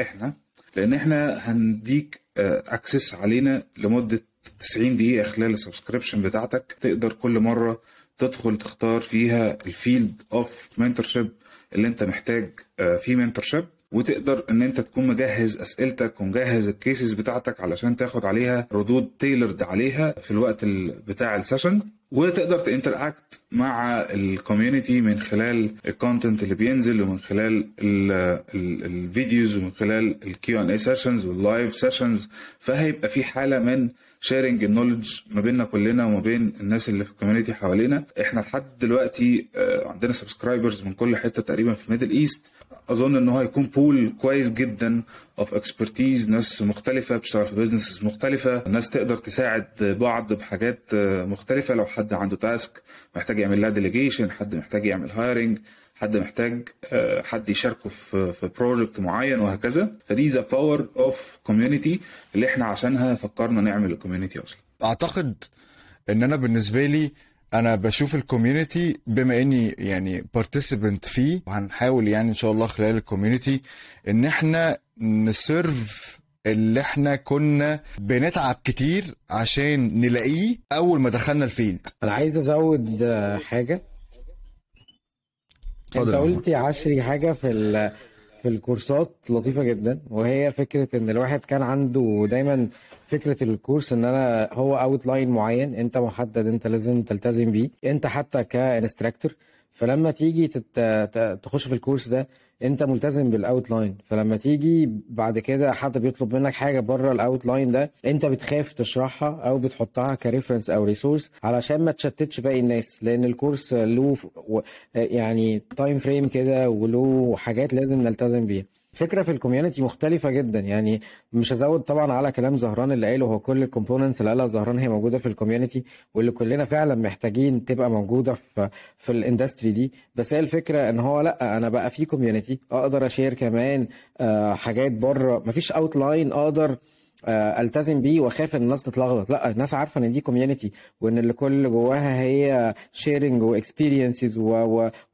إحنا. 0.00 0.34
لأن 0.76 0.92
إحنا 0.94 1.34
هنديك 1.50 2.20
access 2.36 3.14
علينا 3.14 3.62
لمدة 3.78 4.22
90 4.60 4.96
دقيقة 4.96 5.24
خلال 5.24 5.50
ال 5.50 5.56
subscription 5.56 6.22
بتاعتك 6.22 6.76
تقدر 6.80 7.12
كل 7.12 7.38
مرة 7.40 7.82
تدخل 8.18 8.58
تختار 8.58 9.00
فيها 9.00 9.58
ال 9.66 9.75
field 9.75 10.22
of 10.32 10.68
mentorship 10.78 11.28
اللي 11.72 11.88
انت 11.88 12.04
محتاج 12.04 12.50
آه، 12.80 12.96
فيه 12.96 13.16
mentorship 13.16 13.64
وتقدر 13.92 14.44
إن 14.50 14.62
أنت 14.62 14.80
تكون 14.80 15.06
مجهز 15.06 15.56
أسئلتك 15.56 16.20
ومجهز 16.20 16.68
ال 16.68 16.75
cases 16.75 17.12
بتاعتك 17.12 17.60
علشان 17.60 17.96
تاخد 17.96 18.24
عليها 18.24 18.66
ردود 18.72 19.08
تailored 19.24 19.62
عليها 19.62 20.12
في 20.18 20.30
الوقت 20.30 20.64
ال- 20.64 20.94
بتاع 21.06 21.36
ال 21.36 21.41
session 21.41 21.80
وتقدر 22.12 22.58
ت 22.58 22.67
interact 22.67 23.40
مع 23.52 24.00
ال 24.00 24.10
community 24.10 25.00
من 25.00 25.18
خلال 25.18 25.70
ال 25.86 25.93
content 25.93 26.42
اللي 26.42 26.54
بينزل 26.54 27.02
ومن 27.02 27.18
خلال 27.18 27.68
ال- 27.78 28.12
ال- 28.54 28.84
ال 28.84 28.94
videos 28.94 29.56
ومن 29.58 29.70
خلال 29.70 30.16
ال 30.26 30.44
Q 30.44 30.62
and 30.62 30.70
A 30.70 30.78
sessions 30.78 31.26
وال 31.26 31.43
live 31.43 31.76
sessions 31.76 32.28
فهيبقى 32.58 33.08
في 33.08 33.24
حالة 33.24 33.58
من 33.58 33.88
sharing 34.20 34.64
ال 34.64 34.70
knowledge 34.70 35.20
ما 35.30 35.40
بيننا 35.40 35.64
كلنا 35.64 36.04
وما 36.06 36.20
بين 36.20 36.52
الناس 36.60 36.88
اللي 36.88 37.04
في 37.04 37.10
ال 37.10 37.14
community 37.14 37.54
حوالينا. 37.54 38.04
إحنا 38.20 38.40
لحد 38.40 38.62
دلوقتي 38.80 39.46
آه، 39.56 39.88
عندنا 39.88 40.12
subscribers 40.12 40.84
من 40.84 40.92
كل 40.92 41.16
حتة 41.16 41.42
تقريبا 41.42 41.72
في 41.72 41.90
Middle 41.90 42.10
East 42.10 42.46
أظن 42.88 43.16
ان 43.16 43.28
هو 43.28 43.38
هيكون 43.38 43.66
pool 43.66 44.12
كويس 44.20 44.48
جدا 44.48 45.02
of 45.38 45.54
expertise 45.54 46.30
ناس 46.30 46.62
مختلفة 46.62 47.16
بتشتغل 47.16 47.46
في 47.46 47.54
businesses 47.54 48.04
مختلفة 48.04 48.68
ناس 48.68 48.90
تقدر 48.90 49.16
تساعد 49.16 49.66
بعض 49.80 50.32
بحاجات 50.32 50.78
آه، 50.94 51.24
مختلفة. 51.24 51.74
لو 51.74 51.84
حد 51.86 52.12
عنده 52.12 52.36
task 52.36 52.82
محتاج 53.16 53.38
يعمل 53.38 53.60
لها 53.60 53.70
delegation 53.70 54.30
حد 54.30 54.54
محتاج 54.54 54.86
يعمل 54.86 55.10
hiring 55.10 55.58
حد 55.94 56.16
محتاج 56.16 56.68
آه، 56.92 57.22
حد 57.22 57.48
يشاركه 57.48 57.88
في 57.90 58.32
في 58.32 58.50
project 58.58 59.00
معين 59.00 59.38
وهكذا. 59.40 59.92
فدي 60.08 60.28
the 60.28 60.40
power 60.40 60.88
of 60.96 61.38
community 61.44 62.00
اللي 62.34 62.46
إحنا 62.46 62.64
عشانها 62.64 63.14
فكرنا 63.14 63.60
نعمل 63.60 63.92
ال 63.92 63.97
community 63.97 64.38
أصلا. 64.38 64.58
أعتقد 64.84 65.44
إن 66.10 66.22
أنا 66.22 66.36
بالنسبة 66.36 66.86
لي 66.86 67.10
أنا 67.54 67.74
بشوف 67.74 68.14
ال 68.14 68.22
community 68.22 68.96
بما 69.06 69.40
إني 69.40 69.68
يعني 69.78 70.24
participant 70.34 71.04
فيه 71.04 71.40
وهنحاول 71.46 72.08
يعني 72.08 72.28
إن 72.28 72.34
شاء 72.34 72.52
الله 72.52 72.66
خلال 72.66 72.96
ال 72.96 73.02
community 73.02 73.60
إن 74.08 74.24
إحنا 74.24 74.78
ن 75.00 75.20
serve 75.20 76.18
اللي 76.46 76.80
إحنا 76.80 77.16
كنا 77.16 77.80
بنتعب 77.98 78.56
كتير 78.64 79.04
عشان 79.30 80.00
نلاقيه 80.00 80.56
أول 80.72 81.00
ما 81.00 81.10
دخلنا 81.10 81.44
ال 81.44 81.51
field 81.51 81.86
أنا 82.02 82.12
عايز 82.14 82.38
أزود 82.38 83.04
حاجة 83.44 83.82
أنت. 85.96 86.08
قلت 86.14 86.48
يا 86.48 86.58
عشري 86.58 87.02
حاجة 87.02 87.32
في 87.32 87.48
في 88.42 88.48
الكورسات 88.48 89.10
لطيفة 89.30 89.62
جدا. 89.62 89.98
وهي 90.10 90.52
فكرة 90.52 90.88
إن 90.96 91.10
الواحد 91.10 91.44
كان 91.44 91.62
عنده 91.62 92.26
دايما 92.30 92.68
فكرة 93.04 93.44
الكورس 93.44 93.92
إن 93.92 94.04
أنا 94.04 94.48
هو 94.52 94.76
outline 94.76 95.28
معين 95.30 95.74
أنت 95.74 95.98
محدد 95.98 96.46
أنت 96.46 96.66
لازم 96.66 97.02
تلتزم 97.02 97.50
بيه. 97.52 97.70
أنت 97.84 98.06
حتى 98.06 98.44
ك 98.44 98.52
instructor 98.52 99.34
فلما 99.72 100.10
تيجي 100.10 100.48
تخش 101.42 101.68
في 101.68 101.74
الكورس 101.74 102.08
ده 102.08 102.28
انت 102.62 102.82
ملتزم 102.82 103.30
بال 103.30 103.70
outline 103.70 103.96
فلما 104.04 104.36
تيجي 104.36 104.90
بعد 105.08 105.38
كده 105.38 105.72
حد 105.72 105.98
بيطلب 105.98 106.34
منك 106.34 106.52
حاجة 106.52 106.80
بره 106.80 107.12
ال 107.12 107.46
outline 107.46 107.70
ده 107.70 107.90
انت 108.06 108.26
بتخاف 108.26 108.72
تشرحها 108.72 109.40
أو 109.40 109.58
بتحطها 109.58 110.14
ك 110.14 110.20
reference 110.20 110.70
أو 110.70 110.84
resource 110.84 111.30
علشان 111.42 111.80
ما 111.84 111.92
تشتتش 111.92 112.40
باقي 112.40 112.60
الناس 112.60 112.98
لأن 113.04 113.24
الكورس 113.24 113.72
له 113.72 114.16
يعني 114.94 115.62
time 115.76 115.98
frame 115.98 116.28
كده 116.28 116.70
وله 116.70 117.34
حاجات 117.36 117.74
لازم 117.74 118.02
نلتزم 118.02 118.46
بيها. 118.46 118.64
فكرة 118.94 119.22
في 119.22 119.32
ال 119.32 119.37
community 119.37 119.82
مختلفة 119.82 120.30
جدا 120.30 120.60
يعني 120.60 121.00
مش 121.32 121.52
هزود 121.52 121.80
طبعا 121.80 122.12
على 122.12 122.32
كلام 122.32 122.56
زهران 122.56 122.92
اللي 122.92 123.06
قاله 123.10 123.26
هو 123.26 123.38
كل 123.38 123.62
ال 123.62 123.67
components 123.67 124.20
اللي 124.20 124.30
قالها 124.30 124.46
زهران 124.46 124.78
هي 124.78 124.88
موجودة 124.88 125.18
في 125.18 125.26
ال 125.26 125.32
community 125.32 125.84
واللي 126.14 126.30
كلنا 126.30 126.64
فعلا 126.64 126.94
محتاجين 126.94 127.64
تبقى 127.64 127.90
موجودة 127.90 128.34
في 128.34 128.68
في 128.96 129.12
ال 129.12 129.18
industry 129.18 129.70
دي. 129.72 129.92
بس 130.14 130.32
هي 130.34 130.40
الفكرة 130.40 130.88
إن 130.90 130.98
هو 131.00 131.20
لأ 131.20 131.56
أنا 131.56 131.68
بقى 131.68 131.90
في 131.90 132.04
community 132.04 132.51
أقدر 132.72 133.06
أ 133.06 133.11
share 133.11 133.34
كمان 133.34 133.86
آه، 134.20 134.54
حاجات 134.54 134.92
بره. 134.92 135.42
مفيش 135.46 135.72
outline 135.72 136.32
أقدر 136.32 136.76
ألتزم 137.28 138.00
بيه 138.00 138.20
وأخاف 138.20 138.56
إن 138.56 138.62
الناس 138.62 138.82
تتلخبط 138.82 139.30
لا 139.30 139.50
الناس 139.50 139.74
عارفة 139.74 139.98
إن 140.06 140.12
دي 140.12 140.20
community 140.20 140.72
وإن 141.00 141.18
اللي 141.18 141.32
كل 141.32 141.70
جواها 141.70 142.20
هي 142.20 142.74
sharing 142.92 143.42
و 143.42 143.50
experiences 143.50 144.38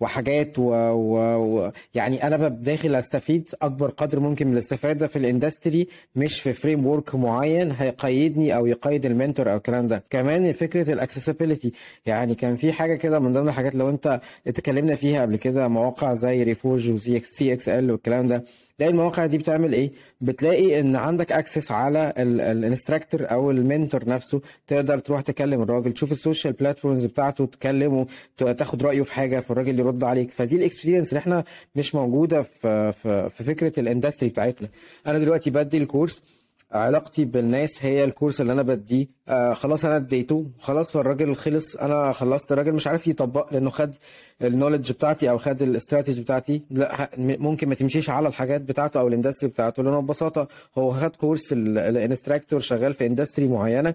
وحاجات 0.01 0.59
و, 0.59 0.71
و, 0.93 1.71
يعني 1.95 2.27
أنا 2.27 2.49
داخل 2.49 2.95
أستفيد 2.95 3.49
أكبر 3.63 3.91
قدر 3.91 4.21
ممكن 4.21 4.47
من 4.47 4.53
الاستفادة 4.53 5.07
في 5.07 5.17
ال 5.17 5.25
industry 5.25 5.89
مش 6.17 6.41
في 6.41 6.53
framework 6.53 7.15
معين 7.15 7.71
هيقيدني 7.71 8.57
أو 8.57 8.67
يقيد 8.67 9.07
ال 9.07 9.13
mentor 9.13 9.51
أو 9.53 9.57
الكلام 9.57 9.87
ده. 9.87 10.03
كمان 10.11 10.53
فكرة 10.53 10.93
ال 10.93 10.98
accessibility 10.98 11.73
يعني 12.07 12.35
كان 12.35 12.57
في 12.57 12.73
حاجة 12.73 12.95
كده 12.95 13.19
من 13.19 13.33
ضمن 13.33 13.49
الحاجات 13.49 13.75
لو 13.75 13.89
أنت 13.91 14.21
اتكلمنا 14.47 14.95
فيها 14.95 15.23
قبل 15.23 15.37
كده 15.37 15.69
مواقع 15.69 16.15
زي 16.15 16.43
Reforge 16.43 16.91
و 16.91 17.53
CXL 17.53 17.91
والكلام 17.91 18.27
ده. 18.27 18.45
تلاقي 18.79 18.91
المواقع 18.91 19.27
دي 19.27 19.39
بتعمل 19.39 19.73
إيه؟ 19.73 19.93
بتلاقي 20.21 20.81
إن 20.81 20.97
عندك 20.97 21.33
access 21.33 21.71
على 21.71 22.13
ال 22.19 22.29
instructor 22.29 23.31
أو 23.31 23.51
ال 23.51 23.59
mentor 23.59 24.09
نفسه 24.09 24.41
تقدر 24.67 24.99
تروح 24.99 25.21
تكلم 25.21 25.63
الراجل 25.63 25.93
تشوف 25.93 26.13
ال 26.13 26.18
social 26.18 26.53
platforms 26.53 27.05
بتاعته 27.05 27.47
تكلمه 27.47 28.07
تاخد 28.37 28.83
رأيه 28.83 29.03
في 29.03 29.13
حاجة 29.15 29.41
فالراجل 29.41 29.79
يرد 29.79 30.05
عليك. 30.05 30.31
فدي 30.31 30.57
ال 30.57 30.61
experience 30.61 31.09
اللي 31.09 31.19
إحنا 31.19 31.45
مش 31.77 31.95
موجودة 31.95 32.43
في 32.43 32.93
في, 32.93 33.29
في 33.29 33.45
فكرة 33.45 33.81
ال 33.81 33.86
industry 33.86 34.29
بتاعتنا. 34.29 34.69
أنا 35.07 35.19
دلوقتي 35.19 35.51
بدي 35.51 35.79
الكورس 35.79 36.23
علاقتي 36.73 37.25
بالناس 37.25 37.85
هي 37.85 38.05
الكورس 38.05 38.41
اللي 38.41 38.53
أنا 38.53 38.63
بديه. 38.63 39.07
آه 39.29 39.55
خلاص 39.55 39.85
أنا 39.85 39.97
أديته. 39.97 40.47
خلاص 40.61 40.93
فالراجل 40.93 41.35
خلص. 41.37 41.77
أنا 41.77 42.13
خلصت. 42.13 42.53
الراجل 42.53 42.73
مش 42.73 42.87
عارف 42.87 43.07
يطبق 43.07 43.53
لأنه 43.53 43.71
خد 43.71 43.95
ال 44.43 44.48
knowledge 44.48 44.93
بتاعتي 44.93 45.31
أو 45.31 45.39
خد 45.39 45.63
الاستراتيجي 45.63 46.21
بتاعتي. 46.21 46.63
لا 46.71 47.11
ممكن 47.19 47.69
ما 47.69 47.75
تمشيش 47.75 48.11
على 48.11 48.29
الحاجات 48.29 48.61
بتاعته 48.61 49.01
أو 49.01 49.09
ال 49.09 49.13
industry 49.13 49.51
بتاعته. 49.51 49.83
لأنه 49.83 50.01
ببساطة 50.01 50.49
هو 50.79 50.93
خد 50.93 51.17
كورس 51.17 51.53
ال 51.53 51.62
instructor 51.62 52.61
شغال 52.61 52.95
في 52.95 53.07
industry 53.07 53.49
معينة. 53.49 53.95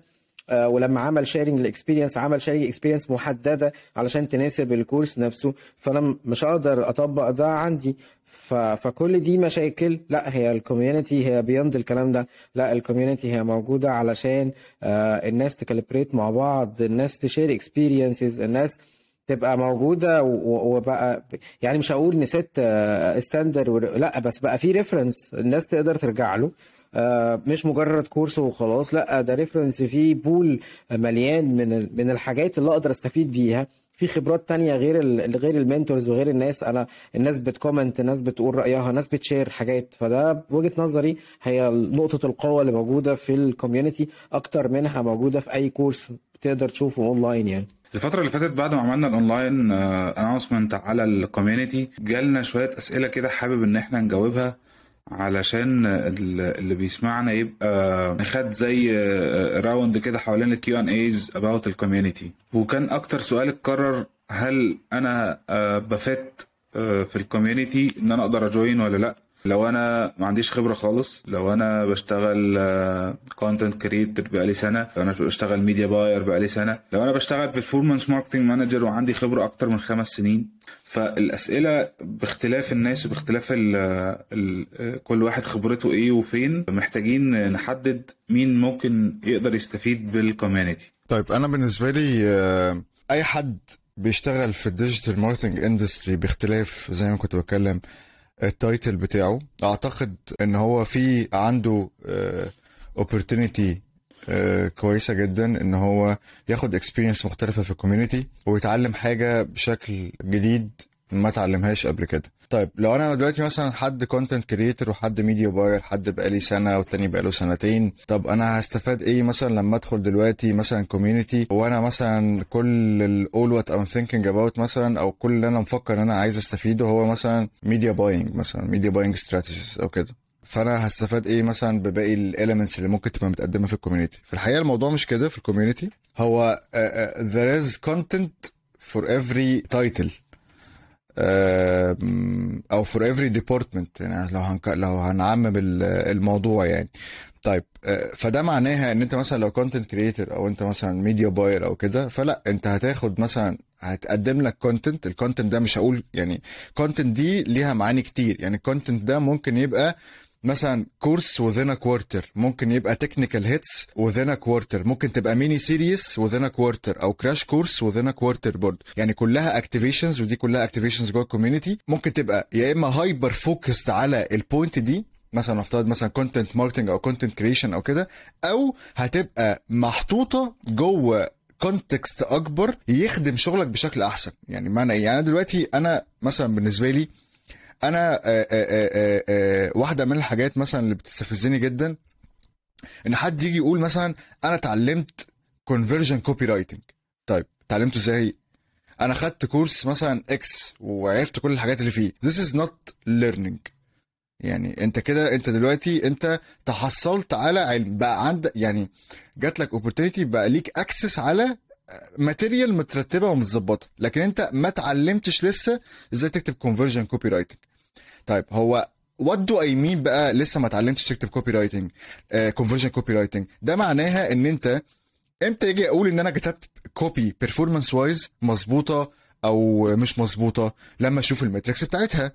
ولما 0.51 0.99
عمل 0.99 1.27
sharing 1.27 1.59
ال 1.59 1.64
experience 1.64 2.17
عمل 2.17 2.41
sharing 2.41 2.63
experience 2.63 3.11
محددة 3.11 3.73
علشان 3.95 4.29
تناسب 4.29 4.73
الكورس 4.73 5.19
نفسه. 5.19 5.53
فأنا 5.77 6.15
مش 6.25 6.45
هقدر 6.45 6.89
أطبق 6.89 7.29
ده 7.29 7.47
عندي. 7.47 7.97
فكل 8.25 9.19
دي 9.19 9.37
مشاكل. 9.37 9.99
لا 10.09 10.35
هي 10.35 10.51
ال 10.51 10.59
community 10.59 11.25
هي 11.27 11.41
beyond 11.41 11.75
الكلام 11.75 12.11
ده. 12.11 12.27
لا 12.55 12.71
ال 12.71 12.77
community 12.77 13.33
هي 13.33 13.43
موجودة 13.43 13.91
علشان 13.91 14.51
آه 14.83 15.29
الناس 15.29 15.55
ت 15.55 15.60
collaborate 15.60 16.15
مع 16.15 16.29
بعض 16.31 16.81
الناس 16.81 17.17
ت 17.17 17.23
share 17.23 17.53
experiences 17.53 18.41
الناس 18.41 18.79
تبقى 19.27 19.57
موجودة 19.57 20.23
وبقى 20.23 21.23
يعني 21.61 21.77
مش 21.77 21.91
هقول 21.91 22.19
نسيت 22.19 22.59
standard 23.19 23.79
لا 23.97 24.19
بس 24.19 24.39
بقى 24.39 24.57
في 24.57 24.71
reference 24.71 25.33
الناس 25.33 25.67
تقدر 25.67 25.95
ترجع 25.95 26.35
له. 26.35 26.51
مش 27.47 27.65
مجرد 27.65 28.07
كورس 28.07 28.39
وخلاص 28.39 28.93
لا 28.93 29.21
ده 29.21 29.35
reference 29.35 29.83
فيه 29.83 30.15
pool 30.15 30.59
مليان 30.91 31.55
من 31.57 31.69
من 31.97 32.09
الحاجات 32.09 32.57
اللي 32.57 32.69
أقدر 32.71 32.91
أستفيد 32.91 33.31
بيها. 33.31 33.67
في 33.95 34.07
خبرات 34.07 34.49
تانية 34.49 34.75
غير 34.75 34.97
غير 35.37 35.57
ال 35.57 35.64
mentors 35.64 36.09
وغير 36.09 36.29
الناس. 36.29 36.63
أنا 36.63 36.87
الناس 37.15 37.39
بت 37.39 37.53
comment 37.53 38.01
ناس 38.01 38.21
بتقول 38.21 38.55
رأيها 38.55 38.91
ناس 38.91 39.07
بت 39.07 39.19
share 39.19 39.49
حاجات. 39.49 39.95
فده 39.99 40.33
بوجهه 40.49 40.71
نظري 40.77 41.17
هي 41.43 41.69
نقطة 41.69 42.25
القوة 42.25 42.61
اللي 42.61 42.71
موجودة 42.71 43.15
في 43.15 43.33
ال 43.33 43.41
community 43.41 44.09
أكتر 44.33 44.67
منها 44.67 45.01
موجودة 45.01 45.39
في 45.39 45.53
أي 45.53 45.69
كورس 45.69 46.13
تقدر 46.41 46.69
تشوفه 46.69 47.03
اونلاين 47.03 47.47
يعني. 47.47 47.67
الفترة 47.95 48.19
اللي 48.19 48.31
فاتت 48.31 48.51
بعد 48.53 48.73
ما 48.75 48.81
عملنا 48.81 49.07
ال 49.07 49.16
online 49.16 49.71
announcement 49.71 50.73
على 50.73 51.03
ال 51.03 51.12
community 51.12 51.89
جالنا 51.99 52.41
شوية 52.41 52.69
أسئلة 52.77 53.07
كده 53.07 53.29
حابب 53.29 53.63
إن 53.63 53.75
إحنا 53.75 54.01
نجاوبها. 54.01 54.57
علشان 55.11 55.85
اللي 55.85 56.75
بيسمعنا 56.75 57.31
يبقى 57.31 58.23
خد 58.23 58.49
زي 58.49 58.91
round 59.59 59.97
كده 59.97 60.19
حوالين 60.19 60.53
ال 60.53 60.66
Q 60.66 60.79
and 60.79 60.89
As 60.89 61.31
about 61.35 61.67
ال 61.67 61.74
community 61.74 62.31
وكان 62.53 62.89
أكتر 62.89 63.19
سؤال 63.19 63.47
اتكرر 63.49 64.05
هل 64.31 64.77
أنا 64.93 65.39
ب 65.89 66.04
fit 66.04 66.47
في 66.73 67.15
ال 67.15 67.23
community 67.23 67.95
إن 68.01 68.11
أنا 68.11 68.21
أقدر 68.21 68.47
أ 68.47 68.54
join 68.54 68.79
ولا 68.79 68.97
لأ؟ 68.97 69.15
لو 69.45 69.69
أنا 69.69 70.13
ما 70.17 70.27
عنديش 70.27 70.51
خبرة 70.51 70.73
خالص 70.73 71.23
لو 71.27 71.53
أنا 71.53 71.85
بشتغل 71.85 72.57
content 73.35 73.81
creator 73.81 74.27
بقالي 74.27 74.53
سنة 74.53 74.87
لو 74.97 75.03
أنا 75.03 75.11
بشتغل 75.11 75.61
media 75.61 75.87
buyer 75.87 76.23
بقالي 76.23 76.47
سنة 76.47 76.79
لو 76.93 77.03
أنا 77.03 77.11
بشتغل 77.11 77.47
performance 77.47 78.09
marketing 78.09 78.41
manager 78.41 78.83
وعندي 78.83 79.13
خبرة 79.13 79.43
أكتر 79.45 79.69
من 79.69 79.79
خمس 79.79 80.07
سنين. 80.07 80.49
فالأسئلة 80.83 81.89
باختلاف 82.01 82.71
الناس 82.71 83.05
وباختلاف 83.05 83.51
ال 83.51 83.75
ال 84.33 85.03
كل 85.03 85.23
واحد 85.23 85.43
خبرته 85.43 85.91
إيه 85.91 86.11
وفين 86.11 86.65
محتاجين 86.69 87.51
نحدد 87.51 88.11
مين 88.29 88.59
ممكن 88.61 89.19
يقدر 89.23 89.55
يستفيد 89.55 90.11
بال 90.11 90.26
community 90.26 90.91
طيب 91.07 91.31
أنا 91.31 91.47
بالنسبة 91.47 91.91
لي 91.91 92.83
أي 93.11 93.23
حد 93.23 93.57
بيشتغل 93.97 94.53
في 94.53 94.67
ال 94.67 94.74
digital 94.74 95.19
marketing 95.19 95.59
industry 95.63 96.15
باختلاف 96.15 96.87
زي 96.91 97.11
ما 97.11 97.17
كنت 97.17 97.35
بتكلم 97.35 97.81
ال 98.43 98.52
title 98.52 98.95
بتاعه. 98.95 99.39
أعتقد 99.63 100.15
إن 100.41 100.55
هو 100.55 100.83
في 100.83 101.27
عنده 101.33 101.89
opportunity 102.97 103.81
كويسة 104.77 105.13
جدا 105.13 105.45
إن 105.45 105.73
هو 105.73 106.17
ياخد 106.49 106.75
experience 106.75 107.25
مختلفة 107.25 107.61
في 107.61 107.71
ال 107.71 107.77
community 107.77 108.27
ويتعلم 108.45 108.93
حاجة 108.93 109.41
بشكل 109.43 110.11
جديد 110.23 110.69
ما 111.11 111.29
اتعلمهاش 111.29 111.87
قبل 111.87 112.05
كده. 112.05 112.23
طيب 112.49 112.69
لو 112.75 112.95
أنا 112.95 113.15
دلوقتي 113.15 113.41
مثلا 113.43 113.71
حد 113.71 114.03
content 114.03 114.45
creator 114.45 114.89
وحد 114.89 115.21
media 115.21 115.47
buyer 115.47 115.79
حد 115.79 116.09
بقالي 116.09 116.39
سنة 116.39 116.77
والتاني 116.77 117.07
بقاله 117.07 117.31
سنتين 117.31 117.93
طب 118.07 118.27
أنا 118.27 118.59
هستفاد 118.59 119.01
إيه 119.01 119.23
مثلا 119.23 119.53
لما 119.53 119.75
أدخل 119.75 120.01
دلوقتي 120.01 120.53
مثلا 120.53 120.85
community 120.85 121.47
وأنا 121.49 121.81
مثلا 121.81 122.43
كل 122.49 123.01
الأول 123.01 123.51
what 123.51 123.71
I'm 123.71 123.83
thinking 123.83 124.27
about 124.27 124.59
مثلا 124.59 124.99
أو 124.99 125.11
كل 125.11 125.31
اللي 125.31 125.47
أنا 125.47 125.59
مفكر 125.59 125.93
إن 125.93 125.99
أنا 125.99 126.15
عايز 126.15 126.37
أستفيده 126.37 126.85
هو 126.85 127.07
مثلا 127.07 127.49
media 127.63 127.91
buying 127.91 128.35
مثلا 128.35 128.65
media 128.65 128.89
buying 128.89 129.13
strategies 129.13 129.77
أو 129.81 129.89
كده. 129.89 130.07
فأنا 130.43 130.87
هستفاد 130.87 131.27
إيه 131.27 131.43
مثلا 131.43 131.79
بباقي 131.79 132.13
ال 132.13 132.20
elements 132.20 132.77
اللي 132.77 132.89
ممكن 132.89 133.11
تبقى 133.11 133.29
متقدمة 133.29 133.67
في 133.67 133.73
ال 133.73 133.78
community 133.78 134.19
في 134.23 134.33
الحقيقة 134.33 134.59
الموضوع 134.59 134.89
مش 134.89 135.05
كده 135.05 135.29
في 135.29 135.37
ال 135.37 135.42
community 135.42 135.89
هو 136.17 136.61
uh, 136.63 136.77
uh, 136.77 137.19
there 137.33 137.61
is 137.63 137.77
content 137.89 138.51
for 138.93 139.01
every 139.05 139.61
title. 139.77 140.09
أو 142.71 142.83
for 142.83 143.11
every 143.11 143.29
department 143.29 144.01
يعني 144.01 144.31
لو 144.31 144.39
هنك... 144.39 144.67
لو 144.67 144.97
هنعمم 144.99 145.53
الموضوع 145.55 146.65
يعني. 146.65 146.89
طيب 147.43 147.63
فده 148.15 148.41
معناها 148.41 148.91
إن 148.91 149.01
أنت 149.01 149.15
مثلا 149.15 149.37
لو 149.37 149.51
content 149.51 149.85
creator 149.85 150.31
أو 150.35 150.47
أنت 150.47 150.63
مثلا 150.63 151.01
media 151.01 151.27
buyer 151.27 151.65
أو 151.65 151.75
كده 151.75 152.09
فلا 152.09 152.41
أنت 152.47 152.67
هتاخد 152.67 153.19
مثلا 153.21 153.57
هتقدم 153.79 154.41
لك 154.41 154.57
content 154.57 155.07
ال 155.07 155.13
content 155.13 155.51
ده 155.51 155.59
مش 155.59 155.77
هقول 155.77 156.03
يعني 156.13 156.41
content 156.73 157.15
دي 157.15 157.43
ليها 157.43 157.73
معاني 157.73 158.01
كتير. 158.01 158.37
يعني 158.41 158.55
ال 158.55 158.61
content 158.61 159.03
ده 159.03 159.19
ممكن 159.19 159.57
يبقى 159.57 159.95
مثلا 160.43 160.85
course 160.99 161.41
a 161.41 161.75
quarter. 161.75 162.21
ممكن 162.35 162.71
يبقى 162.71 162.95
technical 162.95 163.45
hits 163.45 163.87
a 163.97 164.35
quarter. 164.45 164.75
ممكن 164.85 165.11
تبقى 165.11 165.35
mini 165.35 165.57
series 165.59 166.19
a 166.19 166.49
quarter 166.49 167.01
أو 167.03 167.13
crash 167.13 167.43
course 167.43 167.83
a 167.83 168.11
quarter 168.23 168.57
برضه 168.57 168.79
يعني 168.97 169.13
كلها 169.13 169.57
activations 169.57 170.21
ودي 170.21 170.35
كلها 170.35 170.63
activations 170.63 171.11
جوه 171.11 171.21
ال 171.23 171.29
community 171.29 171.77
ممكن 171.87 172.13
تبقى 172.13 172.47
يا 172.53 172.71
إما 172.71 172.87
hyper 172.87 173.33
focused 173.33 173.89
على 173.89 174.27
ال 174.31 174.39
point 174.39 174.79
دي 174.79 175.05
مثلا 175.33 175.59
نفترض 175.59 175.87
مثلا 175.87 176.09
content 176.09 176.55
marketing 176.55 176.89
أو 176.89 176.99
content 176.99 177.33
creation 177.33 177.73
أو 177.73 177.81
كده 177.81 178.07
أو 178.43 178.75
هتبقى 178.95 179.63
محطوطة 179.69 180.55
جوه 180.67 181.29
context 181.59 182.21
أكبر 182.21 182.75
يخدم 182.87 183.35
شغلك 183.37 183.67
بشكل 183.67 184.01
أحسن. 184.01 184.31
يعني 184.49 184.69
معنى 184.69 184.93
إيه؟ 184.93 185.03
يعني 185.03 185.21
دلوقتي 185.21 185.67
أنا 185.73 186.03
مثلا 186.21 186.55
بالنسبة 186.55 186.91
لي 186.91 187.07
أنا 187.83 188.13
آآ 188.25 188.47
آآ 188.51 189.23
آآ 189.29 189.71
واحدة 189.75 190.05
من 190.05 190.17
الحاجات 190.17 190.57
مثلا 190.57 190.81
اللي 190.81 190.95
بتستفزني 190.95 191.59
جدا 191.59 191.95
إن 193.07 193.15
حد 193.15 193.41
يجي 193.43 193.57
يقول 193.57 193.79
مثلا 193.79 194.15
أنا 194.43 194.55
اتعلمت 194.55 195.27
conversion 195.65 196.19
copywriting 196.19 196.79
طيب 197.25 197.45
اتعلمته 197.67 197.97
إزاي؟ 197.97 198.35
أنا 199.01 199.13
خدت 199.13 199.45
course 199.45 199.85
مثلا 199.85 200.23
X 200.29 200.73
وعرفت 200.79 201.39
كل 201.39 201.51
الحاجات 201.51 201.79
اللي 201.79 201.91
فيه. 201.91 202.11
This 202.25 202.33
is 202.33 202.55
not 202.55 202.93
learning. 203.09 203.71
يعني 204.39 204.83
أنت 204.83 204.99
كده 204.99 205.35
أنت 205.35 205.49
دلوقتي 205.49 206.07
أنت 206.07 206.39
تحصلت 206.65 207.33
على 207.33 207.59
علم. 207.59 207.97
بقى 207.97 208.27
عندك 208.27 208.51
يعني 208.55 208.89
جات 209.37 209.59
لك 209.59 209.73
opportunity 209.73 210.25
بقى 210.25 210.49
ليك 210.49 210.79
access 210.79 211.19
على 211.19 211.57
material 212.17 212.73
مترتبة 212.73 213.27
ومتظبطة. 213.29 213.87
لكن 213.99 214.21
أنت 214.21 214.49
ما 214.53 214.67
اتعلمتش 214.67 215.43
لسه 215.45 215.79
إزاي 216.13 216.29
تكتب 216.29 216.53
conversion 216.53 217.05
copywriting 217.05 217.57
طيب 218.25 218.45
هو 218.51 218.89
what 219.19 219.39
do 219.39 219.61
I 219.61 219.75
mean 219.75 220.03
بقى 220.03 220.33
لسه 220.33 220.59
ما 220.59 220.67
اتعلمتش 220.67 221.03
تكتب 221.05 221.27
copywriting 221.27 221.91
conversion 222.53 222.89
copywriting 222.89 223.45
ده 223.61 223.75
معناها 223.75 224.31
إن 224.31 224.45
أنت 224.45 224.81
إمتى 225.43 225.69
يجي 225.69 225.89
أقول 225.89 226.07
إن 226.07 226.19
أنا 226.19 226.29
كتبت 226.31 226.69
copy 226.93 227.35
performance 227.41 227.93
wise 227.93 228.29
مظبوطة 228.41 229.11
أو 229.45 229.83
مش 229.95 230.19
مظبوطة؟ 230.19 230.73
لما 230.99 231.19
أشوف 231.19 231.43
ال 231.43 231.48
metrics 231.48 231.83
بتاعتها. 231.83 232.31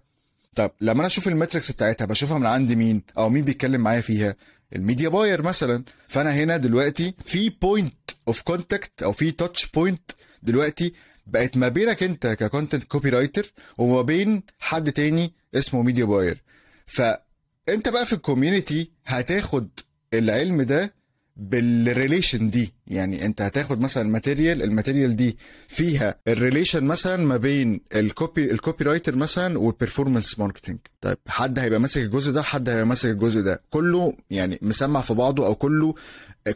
طب 0.55 0.71
لما 0.81 0.99
أنا 0.99 1.07
أشوف 1.07 1.29
ال 1.29 1.34
metrics 1.34 1.73
بتاعتها 1.73 2.05
بشوفها 2.05 2.39
من 2.39 2.47
عند 2.47 2.73
مين؟ 2.73 3.03
أو 3.19 3.29
مين 3.29 3.45
بيتكلم 3.45 3.81
معايا 3.81 4.01
فيها؟ 4.01 4.37
ال 4.77 4.82
media 4.82 5.09
buyer 5.09 5.43
مثلا. 5.43 5.85
فأنا 6.09 6.35
هنا 6.35 6.57
دلوقتي 6.57 7.15
في 7.25 7.51
point 7.63 7.95
of 8.29 8.43
contact 8.43 9.03
أو 9.03 9.13
في 9.13 9.31
touch 9.31 9.67
point 9.67 10.11
دلوقتي 10.43 10.93
بقت 11.27 11.57
ما 11.57 11.69
بينك 11.69 12.03
أنت 12.03 12.27
ك 12.27 12.85
content 12.85 13.09
copywriter 13.11 13.53
وما 13.79 14.03
بين 14.03 14.43
حد 14.59 14.93
تاني 14.93 15.33
اسمه 15.55 15.83
media 15.83 16.05
buyer 16.05 16.43
فأنت 16.87 17.89
بقى 17.89 18.07
في 18.07 18.13
ال 18.13 18.21
community 18.21 18.91
هتاخد 19.07 19.69
العلم 20.15 20.63
ده 20.63 20.95
بال 21.39 21.61
relation 21.61 22.51
دي. 22.51 22.73
يعني 22.87 23.25
انت 23.27 23.43
هتاخد 23.43 23.81
مثلا 23.81 24.09
material 24.09 24.63
ال 24.63 24.69
material 24.69 25.17
دي 25.17 25.39
فيها 25.69 26.15
ال 26.29 26.35
relation 26.35 26.85
مثلا 26.85 27.17
ما 27.27 27.37
بين 27.37 27.81
ال 27.95 28.04
copy 28.04 28.41
ال 28.41 28.51
copywriter 28.53 29.17
مثلا 29.17 29.59
وال 29.59 29.71
performance 29.71 30.39
marketing 30.39 30.79
طيب 31.01 31.17
حد 31.29 31.59
هيبقى 31.59 31.81
ماسك 31.81 32.01
الجزء 32.01 32.33
ده 32.33 32.43
حد 32.43 32.69
هيبقى 32.69 32.87
ماسك 32.87 33.09
الجزء 33.11 33.41
ده. 33.41 33.63
كله 33.71 34.15
يعني 34.31 34.59
مسمع 34.63 35.01
في 35.01 35.15
بعضه 35.15 35.47
أو 35.47 35.55
كله 35.55 35.95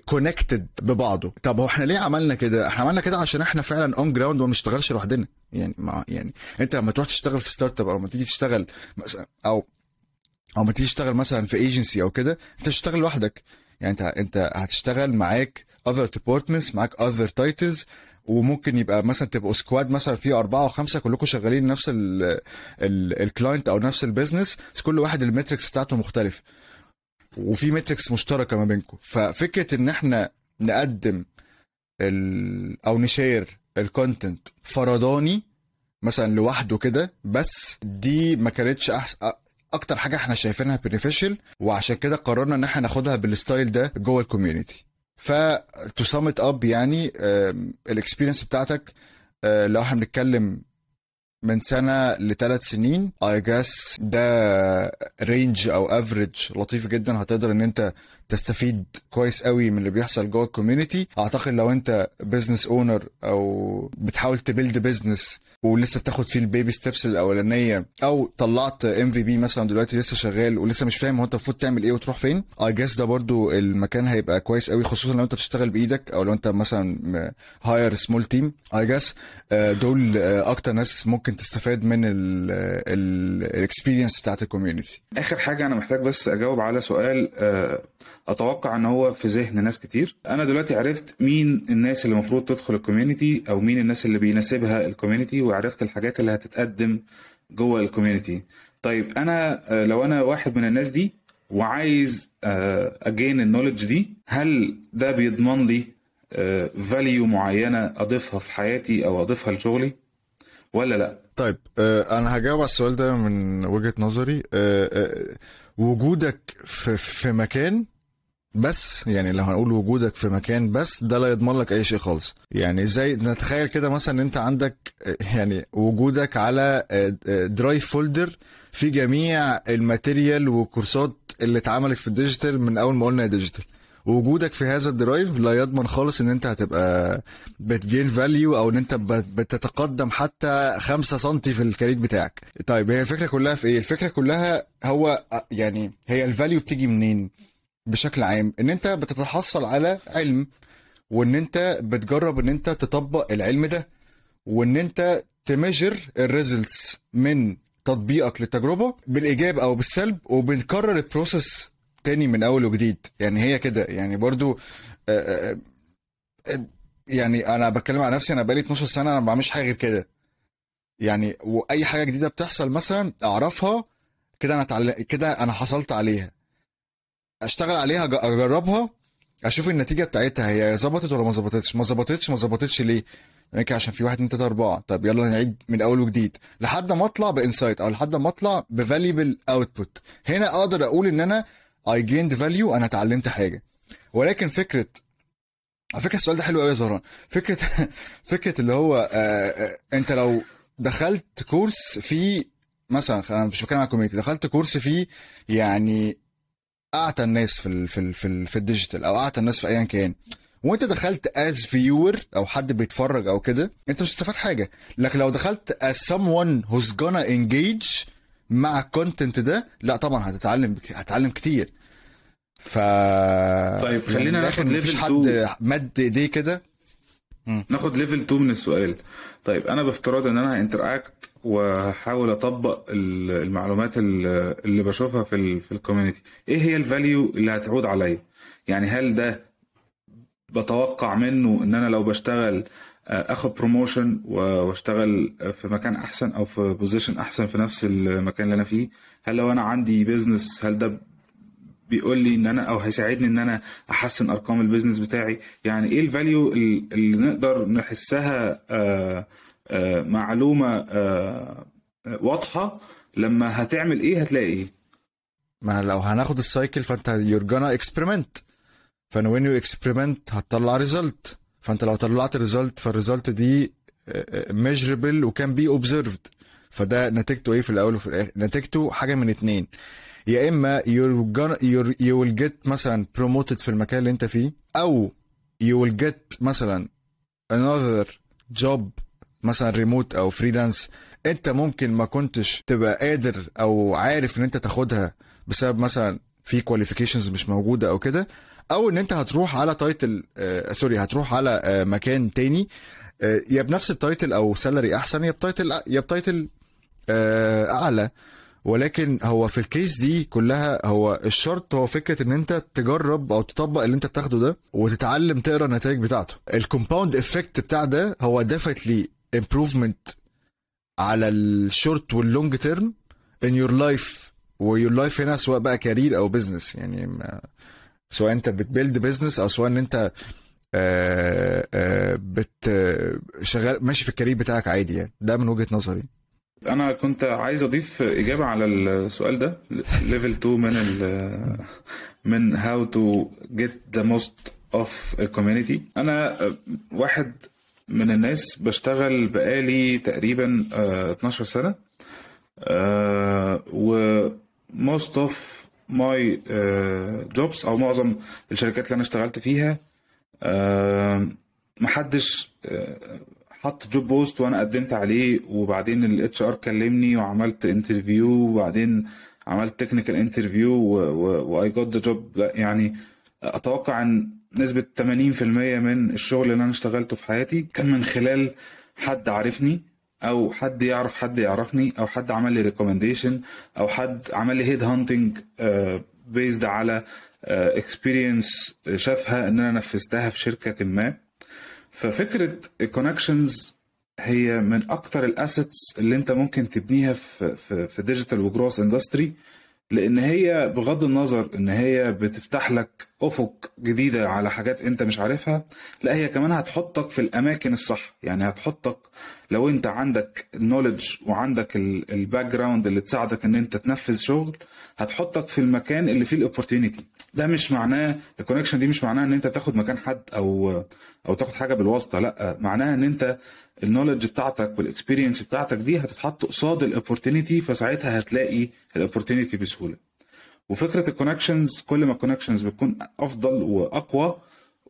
connected 0.05 0.67
ببعضه. 0.83 1.33
طب 1.43 1.61
هو 1.61 1.67
إحنا 1.67 1.85
ليه 1.85 1.99
عملنا 1.99 2.35
كده؟ 2.35 2.67
إحنا 2.69 2.85
عملنا 2.85 3.01
كده 3.01 3.19
عشان 3.19 3.41
إحنا 3.41 3.63
فعلا 3.63 3.95
on 3.97 4.13
ground 4.13 4.41
وما 4.41 4.47
بنشتغلش 4.47 4.93
لوحدنا. 4.93 5.27
يعني 5.53 5.75
مع 5.79 6.05
يعني 6.09 6.35
انت 6.61 6.77
لما 6.77 6.93
تروح 6.93 7.07
تشتغل 7.07 7.41
في 7.41 7.51
startup 7.51 7.89
أو 7.89 7.99
لما 7.99 8.09
تيجي 8.09 8.25
تشتغل 8.25 8.67
مثلا 8.97 9.27
أو 9.47 9.67
أو 10.57 10.65
ما 10.65 10.73
تيجي 10.73 10.89
تشتغل 10.89 11.15
مثلا 11.15 11.47
في 11.47 11.57
ايجنسي 11.57 12.03
أو 12.03 12.11
كده 12.11 12.39
انت 12.59 12.67
بتشتغل 12.69 13.01
لوحدك. 13.01 13.43
يعني 13.83 13.91
انت 13.93 14.03
انت 14.03 14.51
هتشتغل 14.55 15.13
معاك 15.15 15.67
other 15.89 16.07
departments 16.19 16.75
معاك 16.75 16.95
other 16.95 17.29
titles 17.41 17.85
وممكن 18.27 18.79
يبقى 18.79 19.03
مثلا 19.07 19.29
تبقوا 19.29 19.53
squad 19.53 19.91
مثلا 19.91 20.17
فيه 20.17 20.39
أربعة 20.39 20.63
أو 20.63 20.69
خمسة 20.69 21.01
كلكم 21.01 21.27
شغالين 21.27 21.67
نفس 21.67 21.91
ال 22.83 22.95
client 22.95 23.69
أو 23.69 23.79
نفس 23.79 24.05
ال 24.05 24.10
business 24.10 24.57
بس 24.75 24.81
كل 24.81 24.99
واحد 24.99 25.23
ال 25.23 25.28
metrics 25.28 25.69
بتاعته 25.69 25.97
مختلفة. 25.97 26.43
وفي 27.37 27.71
metrics 27.71 28.13
مشتركة 28.13 28.57
ما 28.57 28.65
بينكم. 28.65 28.97
ففكرة 29.03 29.75
إن 29.75 29.89
إحنا 29.89 30.31
نقدم 30.61 31.25
ال... 32.01 32.87
أو 32.87 32.99
ن 32.99 33.09
share 33.09 33.59
ال 33.79 33.87
content 33.87 34.49
فرداني 34.63 35.43
مثلا 36.03 36.35
لوحده 36.35 36.79
كده 36.79 37.13
بس 37.25 37.77
دي 37.83 38.37
ما 38.37 38.51
كانتش 38.51 38.91
أحسن 38.91 39.17
أكتر 39.75 39.97
حاجة 39.97 40.17
إحنا 40.17 40.35
شايفينها 40.35 40.77
beneficial 40.85 41.39
وعشان 41.61 41.97
كده 41.97 42.17
قررنا 42.17 42.55
إن 42.55 42.65
إحنا 42.65 42.83
ناخدها 42.83 43.17
بال 43.17 43.33
style 43.33 43.73
ده 43.73 43.93
جوه 43.97 44.21
ال 44.21 44.27
community 44.27 44.85
ف 45.17 45.33
to 45.97 46.05
sum 46.05 46.33
up 46.39 46.65
يعني 46.65 47.13
ال 47.91 47.95
experience 47.95 48.45
بتاعتك 48.45 48.93
آه، 49.45 49.67
لو 49.67 49.81
إحنا 49.81 49.99
بنتكلم 50.01 50.63
من 51.43 51.59
سنة 51.59 52.15
لثلاث 52.15 52.61
سنين 52.61 53.11
I 53.23 53.41
guess 53.41 53.97
ده 54.01 54.97
range 55.23 55.69
أو 55.69 55.87
average 55.87 56.35
لطيف 56.57 56.87
جدا. 56.87 57.23
هتقدر 57.23 57.51
إن 57.51 57.61
أنت 57.63 57.93
تستفيد 58.29 58.85
كويس 59.11 59.43
قوي 59.43 59.71
من 59.71 59.79
اللي 59.79 59.91
بيحصل 59.91 60.31
جوه 60.31 60.45
ال 60.45 60.51
community 60.51 61.09
أعتقد 61.19 61.53
لو 61.53 61.73
أنت 61.73 62.11
business 62.21 62.67
owner 62.67 63.05
أو 63.25 63.91
بتحاول 63.99 64.39
ت 64.39 64.45
build 64.45 64.79
business 64.79 65.41
ولسه 65.63 66.01
بتاخد 66.01 66.27
فيه 66.29 66.41
ال 66.41 66.47
baby 66.47 66.73
steps 66.73 67.07
الأولانية 67.07 67.87
أو 68.03 68.33
طلعت 68.39 68.85
MVP 68.85 69.37
مثلا 69.37 69.69
دلوقتي 69.69 69.97
لسه 69.99 70.17
شغال 70.17 70.59
ولسه 70.59 70.87
مش 70.87 70.97
فاهم 70.97 71.17
هو 71.19 71.25
أنت 71.25 71.35
المفروض 71.35 71.57
تعمل 71.57 71.83
إيه 71.83 71.93
وتروح 71.93 72.17
فين 72.17 72.45
I 72.63 72.73
guess 72.73 72.97
ده 72.97 73.05
برضو 73.05 73.51
المكان 73.53 74.07
هيبقى 74.07 74.41
كويس 74.41 74.71
قوي 74.71 74.85
خصوصا 74.85 75.15
لو 75.15 75.23
أنت 75.23 75.35
بتشتغل 75.35 75.71
بإيدك 75.71 76.11
أو 76.11 76.23
لو 76.23 76.33
أنت 76.33 76.49
مثلا 76.49 77.33
hire 77.63 77.95
small 77.95 78.25
team 78.25 78.53
I 78.75 78.87
guess 78.87 79.15
دول 79.53 80.17
آه، 80.17 80.51
أكتر 80.51 80.73
ناس 80.73 81.07
ممكن 81.07 81.32
تستفاد 81.37 81.85
من 81.85 82.01
ال 82.89 83.01
experience 83.01 84.21
بتاعت 84.21 84.43
ال 84.43 84.49
community 84.49 85.03
آخر 85.17 85.37
حاجة 85.39 85.67
أنا 85.67 85.75
محتاج 85.75 86.01
بس 86.01 86.29
أجاوب 86.29 86.61
على 86.61 86.81
سؤال 86.81 87.31
آه، 87.35 87.83
أتوقع 88.29 88.77
إن 88.77 88.85
هو 88.85 89.13
في 89.13 89.29
ذهن 89.29 89.65
ناس 89.65 89.79
كتير. 89.79 90.17
أنا 90.27 90.45
دلوقتي 90.45 90.75
عرفت 90.75 91.15
مين 91.21 91.67
الناس 91.71 92.05
اللي 92.05 92.15
المفروض 92.15 92.45
تدخل 92.45 92.75
ال 92.75 92.82
community 92.82 93.45
أو 93.49 93.61
مين 93.61 93.79
الناس 93.79 94.07
اللي 94.07 94.19
بيناسبها 94.19 94.87
ال 94.87 94.92
community 94.92 95.43
وعرفت 95.43 95.83
الحاجات 95.83 96.21
اللي 96.21 96.35
هتتقدم 96.35 97.01
جوه 97.51 97.81
ال 97.81 97.87
community 97.87 98.43
طيب 98.83 99.19
أنا 99.19 99.63
آه، 99.73 99.85
لو 99.87 100.05
أنا 100.05 100.23
واحد 100.23 100.57
من 100.57 100.65
الناس 100.65 100.89
دي 100.89 101.13
وعايز 101.51 102.31
أجين 102.45 103.41
النولج 103.41 103.85
دي 103.87 104.11
هل 104.27 104.77
ده 104.93 105.13
بيضمن 105.13 105.67
لي 105.67 105.85
value 106.91 107.27
معينة 107.27 107.93
أضيفها 107.97 108.41
في 108.41 108.53
حياتي 108.53 109.07
أو 109.07 109.23
أضيفها 109.23 109.53
لشغلي؟ 109.53 109.93
ولا 110.73 110.95
لا؟ 110.95 111.19
طيب 111.37 111.57
آه، 111.79 112.19
أنا 112.19 112.37
هجاوب 112.37 112.61
على 112.61 112.65
السؤال 112.65 112.97
ده 112.97 113.15
من 113.17 113.65
وجهة 113.65 113.95
نظري. 113.99 114.43
آه، 114.55 114.91
آه، 114.93 115.37
وجودك 115.79 116.41
في 116.65 116.97
في 116.97 117.33
مكان 117.33 117.85
بس 118.55 119.07
يعني 119.07 119.33
لو 119.33 119.45
هنقول 119.45 119.73
وجودك 119.73 120.15
في 120.15 120.29
مكان 120.29 120.73
بس 120.73 121.05
ده 121.05 121.19
لا 121.19 121.29
يضمن 121.29 121.59
لك 121.59 121.73
أي 121.73 121.85
شيء 121.85 121.99
خالص. 121.99 122.35
يعني 122.51 122.87
زي 122.87 123.15
نتخيل 123.17 123.67
كده 123.67 123.89
مثلا 123.89 124.23
أنت 124.23 124.37
عندك 124.37 124.77
يعني 125.35 125.67
وجودك 125.73 126.37
على 126.37 126.85
drive 127.51 127.87
folder 127.87 128.37
في 128.73 128.91
جميع 128.91 129.57
ال 129.69 129.77
material 129.77 130.49
والكورسات 130.49 131.13
اللي 131.43 131.59
اتعملت 131.59 131.99
في 131.99 132.07
ال 132.07 132.13
digital 132.13 132.61
من 132.61 132.79
أول 132.79 132.95
ما 132.95 133.07
قلنا 133.07 133.27
digital. 133.27 133.65
وجودك 134.07 134.53
في 134.53 134.65
هذا 134.65 134.89
ال 134.89 134.97
drive 134.97 135.39
لا 135.39 135.53
يضمن 135.53 135.87
خالص 135.87 136.21
إن 136.21 136.31
أنت 136.31 136.47
هتبقى 136.47 137.23
بت 137.61 137.77
gain 137.77 138.09
value 138.09 138.57
أو 138.57 138.71
إن 138.71 138.77
أنت 138.77 138.95
بت- 138.95 139.25
بتتقدم 139.35 140.11
حتى 140.11 140.75
5 140.79 141.17
سم 141.17 141.39
في 141.39 141.63
ال 141.63 141.68
career 141.68 141.99
بتاعك. 141.99 142.41
طيب 142.67 142.91
هي 142.91 143.01
الفكرة 143.01 143.27
كلها 143.27 143.55
في 143.55 143.67
إيه؟ 143.69 143.79
الفكرة 143.79 144.09
كلها 144.09 144.63
هو 144.85 145.25
يعني 145.51 145.93
هي 146.09 146.25
ال 146.25 146.31
value 146.31 146.61
بتيجي 146.61 146.87
منين؟ 146.87 147.31
بشكل 147.87 148.23
عام 148.23 148.53
إن 148.61 148.71
أنت 148.71 148.87
بتتحصل 148.87 149.65
على 149.65 149.99
علم 150.07 150.47
وإن 151.11 151.35
أنت 151.35 151.79
بتجرب 151.83 152.39
إن 152.39 152.49
أنت 152.49 152.71
تطبق 152.71 153.33
العلم 153.33 153.67
ده 153.67 153.89
وإن 154.47 154.77
أنت 154.77 155.23
ت 155.45 155.51
measure 155.51 155.97
ال 156.19 156.28
results 156.28 156.97
من 157.15 157.57
تطبيقك 157.85 158.41
للتجربة 158.41 158.95
بالإيجاب 159.07 159.59
أو 159.59 159.75
بالسلب 159.75 160.19
وبنكرر 160.25 160.97
ال 160.97 161.06
process 161.06 161.71
تاني 162.05 162.27
من 162.27 162.43
أول 162.43 162.65
وجديد. 162.65 163.07
يعني 163.21 163.43
هي 163.43 163.59
كده. 163.59 163.85
يعني 163.85 164.17
برضو 164.17 164.59
آه، 165.09 165.51
آه، 165.53 165.59
آه، 166.51 166.65
يعني 167.07 167.55
أنا 167.55 167.69
بتكلم 167.71 168.01
على 168.03 168.17
نفسي 168.17 168.33
أنا 168.33 168.43
بقالي 168.43 168.61
12 168.61 168.87
سنة 168.87 169.11
أنا 169.11 169.21
ما 169.21 169.27
بعملش 169.27 169.51
حاجة 169.51 169.65
غير 169.65 169.75
كده. 169.75 170.09
يعني 170.99 171.37
وأي 171.45 171.85
حاجة 171.85 172.05
جديدة 172.05 172.29
بتحصل 172.29 172.71
مثلا 172.71 173.13
أعرفها 173.25 173.85
كده 174.41 174.55
أنا 174.55 174.91
كده 174.91 175.33
أنا 175.43 175.53
حصلت 175.53 175.93
عليها. 175.93 176.31
أشتغل 177.43 177.77
عليها 177.77 178.05
أجربها 178.05 178.89
أشوف 179.45 179.69
النتيجة 179.69 180.05
بتاعتها 180.05 180.49
هي 180.51 180.77
ظبطت 180.77 181.13
ولا 181.13 181.23
ما 181.23 181.31
ظبطتش؟ 181.33 181.77
ما 181.77 181.85
ظبطتش 181.85 182.31
ما 182.31 182.37
ظبطتش 182.37 182.83
ليه؟ 182.83 183.05
يمكن 183.55 183.75
عشان 183.75 183.93
في 183.95 184.05
واحد 184.05 184.15
اتنين 184.15 184.29
تلاتة 184.29 184.45
أربعة. 184.47 184.83
طب 184.87 185.07
يلا 185.07 185.29
نعيد 185.29 185.63
من 185.69 185.83
أول 185.83 186.01
وجديد. 186.01 186.37
لحد 186.61 186.93
ما 186.93 187.05
أطلع 187.05 187.31
ب 187.31 187.37
insight 187.37 187.81
أو 187.81 187.89
لحد 187.89 188.17
ما 188.17 188.29
أطلع 188.29 188.65
ب 188.71 188.78
valuable 188.78 189.39
output 189.49 189.99
هنا 190.27 190.55
أقدر 190.55 190.85
أقول 190.85 191.07
إن 191.07 191.21
أنا 191.21 191.45
I 191.89 192.03
gained 192.03 192.35
value 192.35 192.75
أنا 192.75 192.85
اتعلمت 192.85 193.29
حاجة. 193.29 193.63
ولكن 194.13 194.49
فكره 194.49 194.87
على 195.95 196.03
فكرة 196.03 196.17
السؤال 196.17 196.37
ده 196.37 196.43
حلو 196.43 196.61
قوي 196.61 196.69
يا 196.69 196.75
زهران. 196.75 197.01
فكرة 197.29 197.59
فكرة 198.33 198.61
اللي 198.61 198.75
هو 198.75 198.97
آه 199.13 199.49
آه 199.51 199.77
أنت 199.93 200.13
لو 200.13 200.43
دخلت 200.79 201.43
كورس 201.43 201.99
في 201.99 202.45
مثلا 202.91 203.23
أنا 203.31 203.47
مش 203.47 203.63
بتكلم 203.63 203.79
على 203.79 203.87
ال 203.87 203.90
community 203.90 204.17
دخلت 204.17 204.47
كورس 204.47 204.77
في 204.79 205.07
يعني 205.49 206.19
أعتى 206.95 207.25
الناس 207.25 207.61
في 207.61 207.67
ال 207.67 207.89
في 207.89 207.99
ال 208.01 208.15
في, 208.15 208.47
في 208.47 208.57
ال 208.57 208.63
digital 208.63 209.05
أو 209.05 209.19
أعتى 209.19 209.41
الناس 209.41 209.61
في 209.61 209.69
ايا 209.69 209.85
كان. 209.85 210.15
وأنت 210.65 210.85
دخلت 210.85 211.27
as 211.37 211.65
viewer 211.65 212.21
أو 212.37 212.47
حد 212.47 212.73
بيتفرج 212.73 213.29
أو 213.29 213.41
كده 213.41 213.73
أنت 213.89 214.03
مش 214.03 214.09
هتستفاد 214.11 214.35
حاجة. 214.35 214.71
لكن 214.99 215.19
لو 215.19 215.31
دخلت 215.31 215.79
as 215.83 215.97
someone 216.15 216.69
who's 216.73 216.93
gonna 216.93 217.27
engage 217.27 218.07
مع 218.53 218.81
ال 218.81 218.88
content 218.88 219.41
ده 219.41 219.67
لا 219.83 219.97
طبعا 219.97 220.31
هتتعلم 220.31 220.77
هتتعلم 220.95 221.31
كتير. 221.31 221.69
ف 222.61 222.79
طيب، 223.83 224.07
خلينا 224.07 224.39
من 224.39 224.45
ناخد 224.45 224.81
level 224.81 224.97
حد. 224.97 225.47
مد 225.61 225.91
إيديه 225.99 226.27
كده. 226.27 226.63
ناخد 227.69 227.97
level 227.97 228.21
2 228.21 228.43
من 228.43 228.51
السؤال. 228.51 228.97
طيب 229.45 229.67
أنا 229.67 229.83
بافتراض 229.83 230.27
إن 230.27 230.39
أنا 230.39 230.61
interact 230.61 231.13
وهحاول 231.45 232.31
أطبق 232.31 232.85
ال- 232.91 233.31
المعلومات 233.43 233.99
ال- 233.99 234.27
اللي 234.65 234.83
بشوفها 234.83 235.23
في 235.23 235.37
ال 235.37 235.61
في 235.61 235.73
ال 235.73 235.78
community 235.78 236.23
إيه 236.49 236.59
هي 236.63 236.77
ال 236.77 236.86
value 236.86 237.31
اللي 237.31 237.51
هتعود 237.53 237.85
عليا؟ 237.87 238.19
يعني 238.69 238.87
هل 238.87 239.15
ده 239.15 239.41
بتوقع 240.53 241.15
منه 241.15 241.61
إن 241.63 241.75
أنا 241.75 241.89
لو 241.89 242.03
بشتغل 242.03 242.65
أخد 243.07 243.55
promotion 243.55 244.21
واشتغل 244.25 245.35
في 245.53 245.69
مكان 245.69 245.97
أحسن 245.97 246.33
أو 246.33 246.45
في 246.45 246.77
position 246.81 247.19
أحسن 247.19 247.47
في 247.47 247.59
نفس 247.59 247.85
المكان 247.85 248.45
اللي 248.45 248.55
أنا 248.55 248.65
فيه. 248.65 248.89
هل 249.23 249.37
لو 249.37 249.53
أنا 249.53 249.63
عندي 249.63 250.05
business 250.05 250.65
هل 250.65 250.79
ده 250.79 250.99
بيقول 251.89 252.19
لي 252.19 252.35
إن 252.35 252.47
أنا 252.47 252.63
أو 252.63 252.79
هيساعدني 252.79 253.27
إن 253.27 253.39
أنا 253.39 253.61
أحسن 253.91 254.31
أرقام 254.31 254.61
ال 254.61 254.65
business 254.65 254.99
بتاعي؟ 254.99 255.41
يعني 255.65 255.89
إيه 255.93 256.01
ال 256.01 256.09
value 256.09 256.53
اللي 256.53 257.17
نقدر 257.17 257.69
نحسها 257.69 258.61
آه، 258.71 259.27
آه، 259.69 260.03
معلومة 260.03 260.87
آه، 260.89 261.67
واضحة؟ 262.07 262.81
لما 263.17 263.63
هتعمل 263.63 264.01
إيه 264.01 264.23
هتلاقي 264.23 264.47
إيه. 264.47 264.67
ما 265.63 265.83
لو 265.83 265.99
هناخد 265.99 266.39
ال 266.39 266.46
cycle 266.46 266.83
فأنت 266.83 267.11
you're 267.11 267.53
gonna 267.53 267.79
experiment. 267.81 268.43
فأنا 269.09 269.39
when 269.39 269.43
you 269.43 269.65
experiment 269.65 270.35
هتطلع 270.35 270.77
result 270.77 271.39
فانت 271.63 271.85
لو 271.85 271.95
طلعت 271.97 272.37
result 272.37 272.79
فال 272.79 272.92
result 272.92 273.31
دي 273.31 273.73
measurable 274.51 275.25
و 275.25 275.32
can 275.32 275.55
be 275.55 275.79
observed. 275.81 276.31
فده 276.71 277.11
نتيجته 277.11 277.53
إيه 277.53 277.61
في 277.61 277.71
الأول 277.71 277.95
وفي 277.95 278.07
الآخر؟ 278.07 278.31
نتيجته 278.37 278.91
حاجة 278.91 279.15
من 279.15 279.29
اتنين. 279.31 279.67
يا 280.27 280.49
إما 280.49 280.81
you 280.81 282.15
will 282.25 282.43
get 282.43 282.69
مثلا 282.69 283.07
promoted 283.19 283.55
في 283.59 283.69
المكان 283.69 283.99
اللي 283.99 284.11
أنت 284.11 284.25
فيه 284.25 284.53
أو 284.77 285.13
you 285.65 285.67
will 285.87 286.05
get 286.05 286.37
مثلا 286.41 286.89
another 287.53 288.07
job 288.63 288.81
مثلا 289.43 289.71
ريموت 289.71 290.15
أو 290.15 290.31
freelance 290.31 290.89
أنت 291.27 291.49
ممكن 291.49 291.91
ما 291.93 292.05
كنتش 292.05 292.63
تبقى 292.67 292.95
قادر 293.09 293.37
أو 293.61 293.95
عارف 293.95 294.39
إن 294.39 294.43
أنت 294.43 294.57
تاخدها 294.57 295.15
بسبب 295.47 295.79
مثلا 295.79 296.19
في 296.45 296.61
qualifications 296.61 297.29
مش 297.29 297.49
موجودة 297.49 297.89
أو 297.89 297.99
كده. 297.99 298.29
أو 298.73 298.91
إن 298.91 298.99
أنت 298.99 299.13
هتروح 299.13 299.57
على 299.57 299.75
title 299.75 300.23
آه 300.37 300.73
سوري 300.73 300.99
هتروح 300.99 301.35
على 301.35 301.61
آه 301.65 301.85
مكان 301.85 302.33
تاني 302.33 302.69
آه 303.23 303.41
يا 303.51 303.63
بنفس 303.63 303.91
ال 303.91 303.98
title 303.98 304.33
أو 304.33 304.55
salary 304.55 304.97
أحسن 304.97 305.25
يا 305.25 305.31
ب 305.31 305.38
title 305.38 305.73
يا 305.87 306.01
ب 306.01 306.09
title 306.09 306.49
آه 307.09 307.71
أعلى. 307.71 308.11
ولكن 308.65 309.19
هو 309.23 309.49
في 309.49 309.59
ال 309.59 309.67
case 309.67 309.99
دي 310.01 310.25
كلها 310.25 310.87
هو 310.87 311.21
الشرط 311.25 311.75
هو 311.75 311.87
فكرة 311.87 312.23
إن 312.23 312.33
أنت 312.33 312.65
تجرب 312.75 313.33
أو 313.33 313.43
تطبق 313.43 313.83
اللي 313.83 313.95
أنت 313.95 314.07
بتاخده 314.07 314.39
ده 314.39 314.57
وتتعلم 314.73 315.41
تقرأ 315.41 315.65
النتائج 315.67 315.99
بتاعته. 315.99 316.35
ال 316.55 316.61
compound 316.61 317.17
effect 317.17 317.61
بتاع 317.61 317.85
ده 317.85 318.17
هو 318.21 318.43
definitely 318.43 319.09
improvement 319.35 320.09
على 320.99 321.29
ال 321.29 321.43
short 321.43 322.15
وال 322.15 322.29
long 322.29 322.57
term 322.57 322.95
in 323.45 323.55
your 323.55 323.73
life 323.73 324.33
و 324.61 324.67
your 324.67 324.93
life 324.93 325.21
هنا 325.21 325.37
سواء 325.37 325.59
بقى 325.59 325.79
career 325.79 326.17
أو 326.17 326.29
business 326.29 326.75
يعني 326.75 327.07
ما 327.07 327.41
سواء 328.13 328.33
انت 328.33 328.49
بت 328.49 328.63
build 328.63 328.99
business 328.99 329.41
أو 329.41 329.49
سواء 329.49 329.69
ان 329.71 329.77
انت 329.77 330.13
آه 330.75 331.67
آه 331.75 332.19
بت 332.23 332.71
شغال 333.43 333.85
ماشي 333.85 334.03
في 334.05 334.09
ال 334.09 334.13
career 334.13 334.37
بتاعك 334.37 334.69
عادي 334.69 334.95
يعني. 334.95 335.13
ده 335.21 335.37
من 335.37 335.49
وجهة 335.49 335.67
نظري. 335.73 336.03
أنا 336.69 336.93
كنت 336.93 337.25
عايز 337.25 337.63
أضيف 337.63 338.03
إجابة 338.03 338.45
على 338.45 338.65
السؤال 338.65 339.39
ده. 339.39 339.59
level 340.03 340.31
2 340.31 340.61
من 340.61 340.73
ال 340.77 341.59
من 342.25 342.57
how 342.57 342.85
to 342.85 343.31
get 343.55 343.81
the 343.95 344.03
most 344.03 344.53
of 344.75 345.17
ال 345.21 345.27
community 345.27 345.83
أنا 345.97 346.39
واحد 346.93 347.33
من 347.89 348.11
الناس 348.11 348.59
بشتغل 348.61 349.27
بقالي 349.29 349.99
تقريبا 349.99 350.65
12 350.73 351.45
سنة. 351.45 351.75
و 353.73 354.29
most 354.75 355.13
of 355.17 355.33
my 355.93 356.39
jobs 357.39 357.67
أو 357.67 357.77
معظم 357.77 358.15
الشركات 358.53 358.85
اللي 358.87 358.95
أنا 358.95 359.03
اشتغلت 359.03 359.39
فيها 359.39 359.79
محدش 361.81 362.51
حط 363.51 363.89
job 363.93 364.07
post 364.09 364.41
وأنا 364.41 364.61
قدمت 364.61 364.93
عليه 364.93 365.41
وبعدين 365.49 366.05
ال 366.05 366.43
HR 366.43 366.55
كلمني 366.55 367.17
وعملت 367.17 367.67
interview 367.67 368.31
وبعدين 368.31 369.07
عملت 369.47 369.81
technical 369.81 370.15
interview 370.17 370.73
و 370.75 371.69
I 371.69 371.74
got 371.74 371.89
the 371.95 372.01
job 372.01 372.33
يعني 372.37 372.97
أتوقع 373.43 374.03
إن 374.03 374.29
نسبة 374.55 374.85
80% 374.99 375.03
من 375.43 376.11
الشغل 376.11 376.53
اللي 376.53 376.65
أنا 376.65 376.71
اشتغلته 376.71 377.17
في 377.17 377.25
حياتي 377.25 377.67
كان 377.75 377.91
من 377.91 378.05
خلال 378.05 378.55
حد 378.97 379.29
عارفني. 379.29 379.81
أو 380.23 380.53
حد 380.53 380.83
يعرف 380.83 381.15
حد 381.15 381.39
يعرفني 381.39 381.95
أو 381.99 382.07
حد 382.07 382.31
عمل 382.31 382.53
لي 382.53 382.61
recommendation 382.63 383.41
أو 383.79 383.89
حد 383.89 384.21
عمل 384.33 384.57
لي 384.57 384.65
head 384.65 384.83
hunting 384.83 385.39
based 386.29 386.65
على 386.65 387.05
experience 387.45 388.75
شافها 388.95 389.49
إن 389.49 389.59
أنا 389.61 389.71
نفذتها 389.71 390.31
في 390.31 390.39
شركة 390.39 390.85
ما. 390.85 391.15
ففكرة 391.91 392.55
ال 392.81 392.89
connections 392.89 393.77
هي 394.21 394.61
من 394.61 394.91
أكتر 394.91 395.25
ال 395.25 395.35
assets 395.35 395.99
اللي 395.99 396.17
أنت 396.17 396.31
ممكن 396.33 396.69
تبنيها 396.69 397.13
في 397.13 397.57
في 397.89 398.03
digital 398.03 398.41
و 398.41 398.46
growth 398.46 398.81
industry 398.81 399.33
لأن 399.91 400.19
هي 400.19 400.73
بغض 400.77 401.05
النظر 401.05 401.49
إن 401.55 401.69
هي 401.69 402.13
بتفتح 402.13 402.71
لك 402.73 403.09
أفق 403.23 403.71
جديدة 403.83 404.29
على 404.29 404.51
حاجات 404.51 404.81
أنت 404.83 405.03
مش 405.03 405.19
عارفها 405.19 405.65
لا 406.03 406.15
هي 406.15 406.29
كمان 406.29 406.53
هتحطك 406.53 407.11
في 407.11 407.19
الأماكن 407.21 407.73
الصح. 407.73 408.15
يعني 408.23 408.49
هتحطك 408.49 408.97
لو 409.51 409.69
أنت 409.69 409.87
عندك 409.87 410.47
ال 410.55 410.61
knowledge 410.61 411.17
وعندك 411.27 411.77
ال 411.77 412.47
background 412.47 412.87
اللي 412.87 413.01
تساعدك 413.01 413.45
إن 413.45 413.55
أنت 413.55 413.77
تنفذ 413.77 414.17
شغل 414.17 414.57
هتحطك 414.99 415.49
في 415.49 415.59
المكان 415.61 416.09
اللي 416.09 416.25
فيه 416.25 416.37
ال 416.37 416.42
opportunity 416.42 417.05
ده 417.35 417.47
مش 417.47 417.73
معناه 417.73 418.17
ال 418.41 418.44
connection 418.44 418.79
دي 418.79 418.87
مش 418.87 419.05
معناها 419.05 419.25
إن 419.25 419.33
أنت 419.33 419.47
تاخد 419.47 419.77
مكان 419.77 419.99
حد 419.99 420.23
أو 420.35 420.83
أو 421.29 421.35
تاخد 421.35 421.55
حاجة 421.55 421.75
بالواسطة 421.75 422.19
لا 422.19 422.57
معناها 422.61 422.95
إن 422.95 423.05
أنت 423.05 423.39
ال 423.83 423.87
knowledge 423.87 424.27
بتاعتك 424.27 424.75
وال 424.79 424.89
experience 424.89 425.43
بتاعتك 425.43 425.77
دي 425.77 425.99
هتتحط 425.99 426.45
قصاد 426.45 426.83
ال 426.83 426.89
opportunity 426.89 427.61
فساعتها 427.61 428.19
هتلاقي 428.19 428.69
ال 428.97 429.02
opportunity 429.02 429.57
بسهولة. 429.57 429.97
وفكرة 430.73 431.09
ال 431.11 431.16
connections 431.16 431.81
كل 431.81 432.05
ما 432.05 432.13
ال 432.13 432.17
connections 432.17 432.63
بتكون 432.67 432.99
أفضل 433.21 433.53
وأقوى 433.63 434.37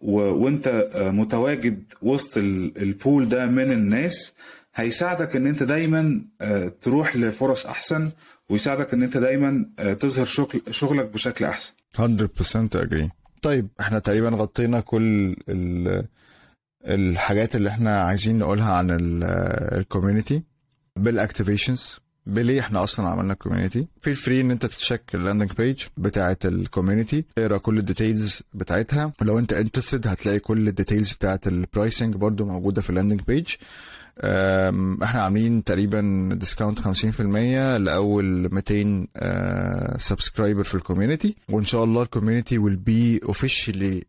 و... 0.01 0.13
وأنت 0.21 0.91
متواجد 0.97 1.93
وسط 2.03 2.37
ال 2.37 2.55
pool 2.55 3.29
ده 3.29 3.47
من 3.47 3.73
الناس 3.73 4.35
هيساعدك 4.75 5.37
إن 5.37 5.47
أنت 5.47 5.63
دايما 5.63 6.23
تروح 6.81 7.17
لفرص 7.17 7.67
أحسن 7.67 8.11
ويساعدك 8.49 8.95
إن 8.95 9.03
أنت 9.03 9.17
دايما 9.17 9.67
تظهر 10.01 10.25
شغل 10.27 10.63
شغلك 10.71 11.07
بشكل 11.07 11.45
أحسن. 11.45 11.73
100% 11.99 12.01
agree. 12.75 13.09
طيب 13.43 13.69
إحنا 13.81 13.99
تقريبا 13.99 14.29
غطينا 14.29 14.81
كل 14.81 15.37
ال... 15.49 16.05
الحاجات 16.85 17.57
اللي 17.57 17.69
إحنا 17.69 18.01
عايزين 18.03 18.39
نقولها 18.39 18.73
عن 18.75 18.87
ال 19.73 19.80
community 19.80 20.43
بال 20.97 21.13
activations 21.13 22.01
بليه 22.27 22.61
إحنا 22.61 22.85
أصلا 22.85 23.09
عملنا 23.09 23.35
community 23.35 23.87
feel 24.01 24.15
free 24.15 24.41
إن 24.41 24.51
أنت 24.51 24.67
ت 24.67 24.73
check 24.73 25.03
ال 25.15 25.20
landing 25.20 25.53
page 25.53 25.83
بتاعة 25.97 26.39
ال 26.45 26.53
community 26.53 27.25
اقرأ 27.39 27.57
كل 27.59 27.79
ال 27.79 27.87
details 27.87 28.41
بتاعتها. 28.55 29.13
ولو 29.21 29.39
أنت 29.39 29.53
interested 29.53 30.07
هتلاقي 30.07 30.39
كل 30.39 30.69
ال 30.69 30.74
details 30.74 31.13
بتاعة 31.13 31.41
ال 31.47 31.55
pricing 31.55 32.15
برضو 32.17 32.45
موجودة 32.45 32.83
في 32.83 32.91
ال 32.91 32.95
landing 32.95 33.21
page 33.21 33.47
إحنا 35.05 35.23
عاملين 35.23 35.65
تقريبا 35.65 36.29
discount 36.33 36.81
50% 36.81 37.21
لأول 37.79 38.49
200 38.55 39.07
subscriber 39.99 40.63
في 40.63 40.75
ال 40.75 40.81
community 40.81 41.37
وإن 41.49 41.65
شاء 41.65 41.85
الله 41.85 42.03
ال 42.03 42.08
community 42.08 42.59
will 42.59 42.79
be 42.91 43.29
officially 43.33 44.03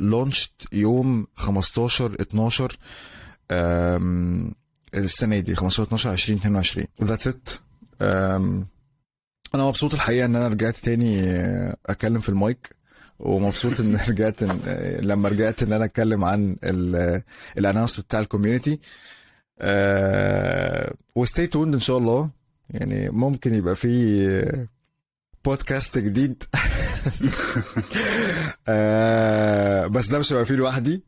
launched 0.00 0.52
يوم 0.72 1.26
15 1.34 2.16
12 2.20 2.76
السنة 4.94 5.38
دي 5.38 5.54
15 5.56 5.82
12 5.82 6.12
2022 6.12 6.86
that's 7.02 7.28
it 7.28 7.48
أنا 9.54 9.64
مبسوط 9.64 9.94
الحقيقة 9.94 10.24
إن 10.24 10.36
أنا 10.36 10.48
رجعت 10.48 10.76
تاني 10.76 11.22
أتكلم 11.86 12.20
في 12.20 12.28
المايك 12.28 12.70
ومبسوط 13.18 13.80
إن 13.80 13.96
رجعت 14.08 14.42
لما 15.02 15.28
رجعت 15.28 15.62
إن 15.62 15.72
أنا 15.72 15.84
أتكلم 15.84 16.24
عن 16.24 16.56
ال 17.58 17.63
announce 17.63 18.00
بتاع 18.00 18.20
ال 18.20 18.26
community 18.26 18.80
و 21.14 21.20
stay 21.20 21.46
tuned 21.46 21.74
إن 21.74 21.80
شاء 21.80 21.98
الله. 21.98 22.30
يعني 22.70 23.10
ممكن 23.10 23.54
يبقى 23.54 23.76
في 23.76 24.68
بودكاست 25.44 25.98
جديد. 25.98 26.42
آه 28.68 29.86
بس 29.86 30.08
ده 30.08 30.18
مش 30.18 30.32
هيبقى 30.32 30.46
فيه 30.46 30.54
لوحدي. 30.54 31.02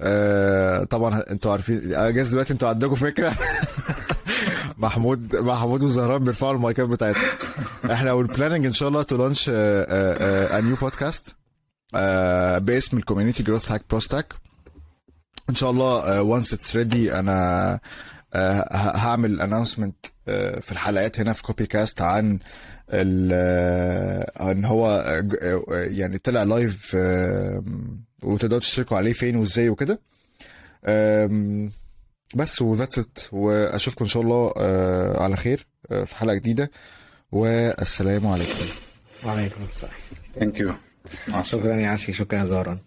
آه 0.00 0.84
طبعا 0.84 1.24
أنتوا 1.30 1.52
عارفين 1.52 1.94
as 1.94 2.28
دلوقتي 2.28 2.52
أنتوا 2.52 2.68
عندكم 2.68 2.94
فكرة. 2.94 3.34
محمود 4.78 5.36
محمود 5.36 5.82
وزهران 5.82 6.24
بيرفعوا 6.24 6.52
المايكات 6.52 6.88
بتاعتهم. 6.88 7.22
إحنا 7.90 8.12
we're 8.12 8.26
planning 8.26 8.66
إن 8.66 8.72
شاء 8.72 8.88
الله 8.88 9.02
to 9.02 9.16
launch 9.16 9.50
a 9.54 10.60
new 10.60 10.76
podcast 10.76 11.34
باسم 12.58 12.96
ال 12.96 13.01
community 13.01 13.42
growth 13.42 13.72
hack 13.72 13.82
بروستاك 13.90 14.34
إن 15.50 15.54
شاء 15.54 15.70
الله 15.70 16.22
once 16.22 16.52
it's 16.52 16.76
ready 16.76 17.18
أنا 17.18 17.78
uh, 18.34 18.36
هعمل 18.96 19.40
announcement 19.40 20.06
uh, 20.06 20.10
في 20.60 20.72
الحلقات 20.72 21.20
هنا 21.20 21.32
في 21.32 21.42
كوبي 21.42 21.66
كاست 21.66 22.02
عن 22.02 22.38
إن 22.90 24.64
هو 24.64 25.04
يعني 25.72 26.18
طلع 26.18 26.42
live 26.42 26.96
وتقدروا 28.22 28.60
تشتركوا 28.60 28.96
عليه 28.96 29.12
فين 29.12 29.36
وازاي 29.36 29.68
وكده 29.68 30.00
بس 32.34 32.62
و 32.62 32.67
that's 32.67 32.98
it 32.98 33.18
واشوفكم 33.32 34.04
ان 34.04 34.08
شاء 34.08 34.22
الله 34.22 34.52
على 35.22 35.36
خير 35.36 35.66
في 35.88 36.16
حلقه 36.16 36.34
جديده 36.34 36.70
والسلام 37.32 38.26
عليكم 38.26 38.64
وعليكم 39.26 39.62
السلام 39.64 39.92
ثانك 40.34 40.60
يو 40.60 40.74
شكرا 41.42 41.76
يا 41.76 41.88
عشي 41.88 42.12
شكرا 42.12 42.38
يا 42.38 42.44
زهران 42.44 42.78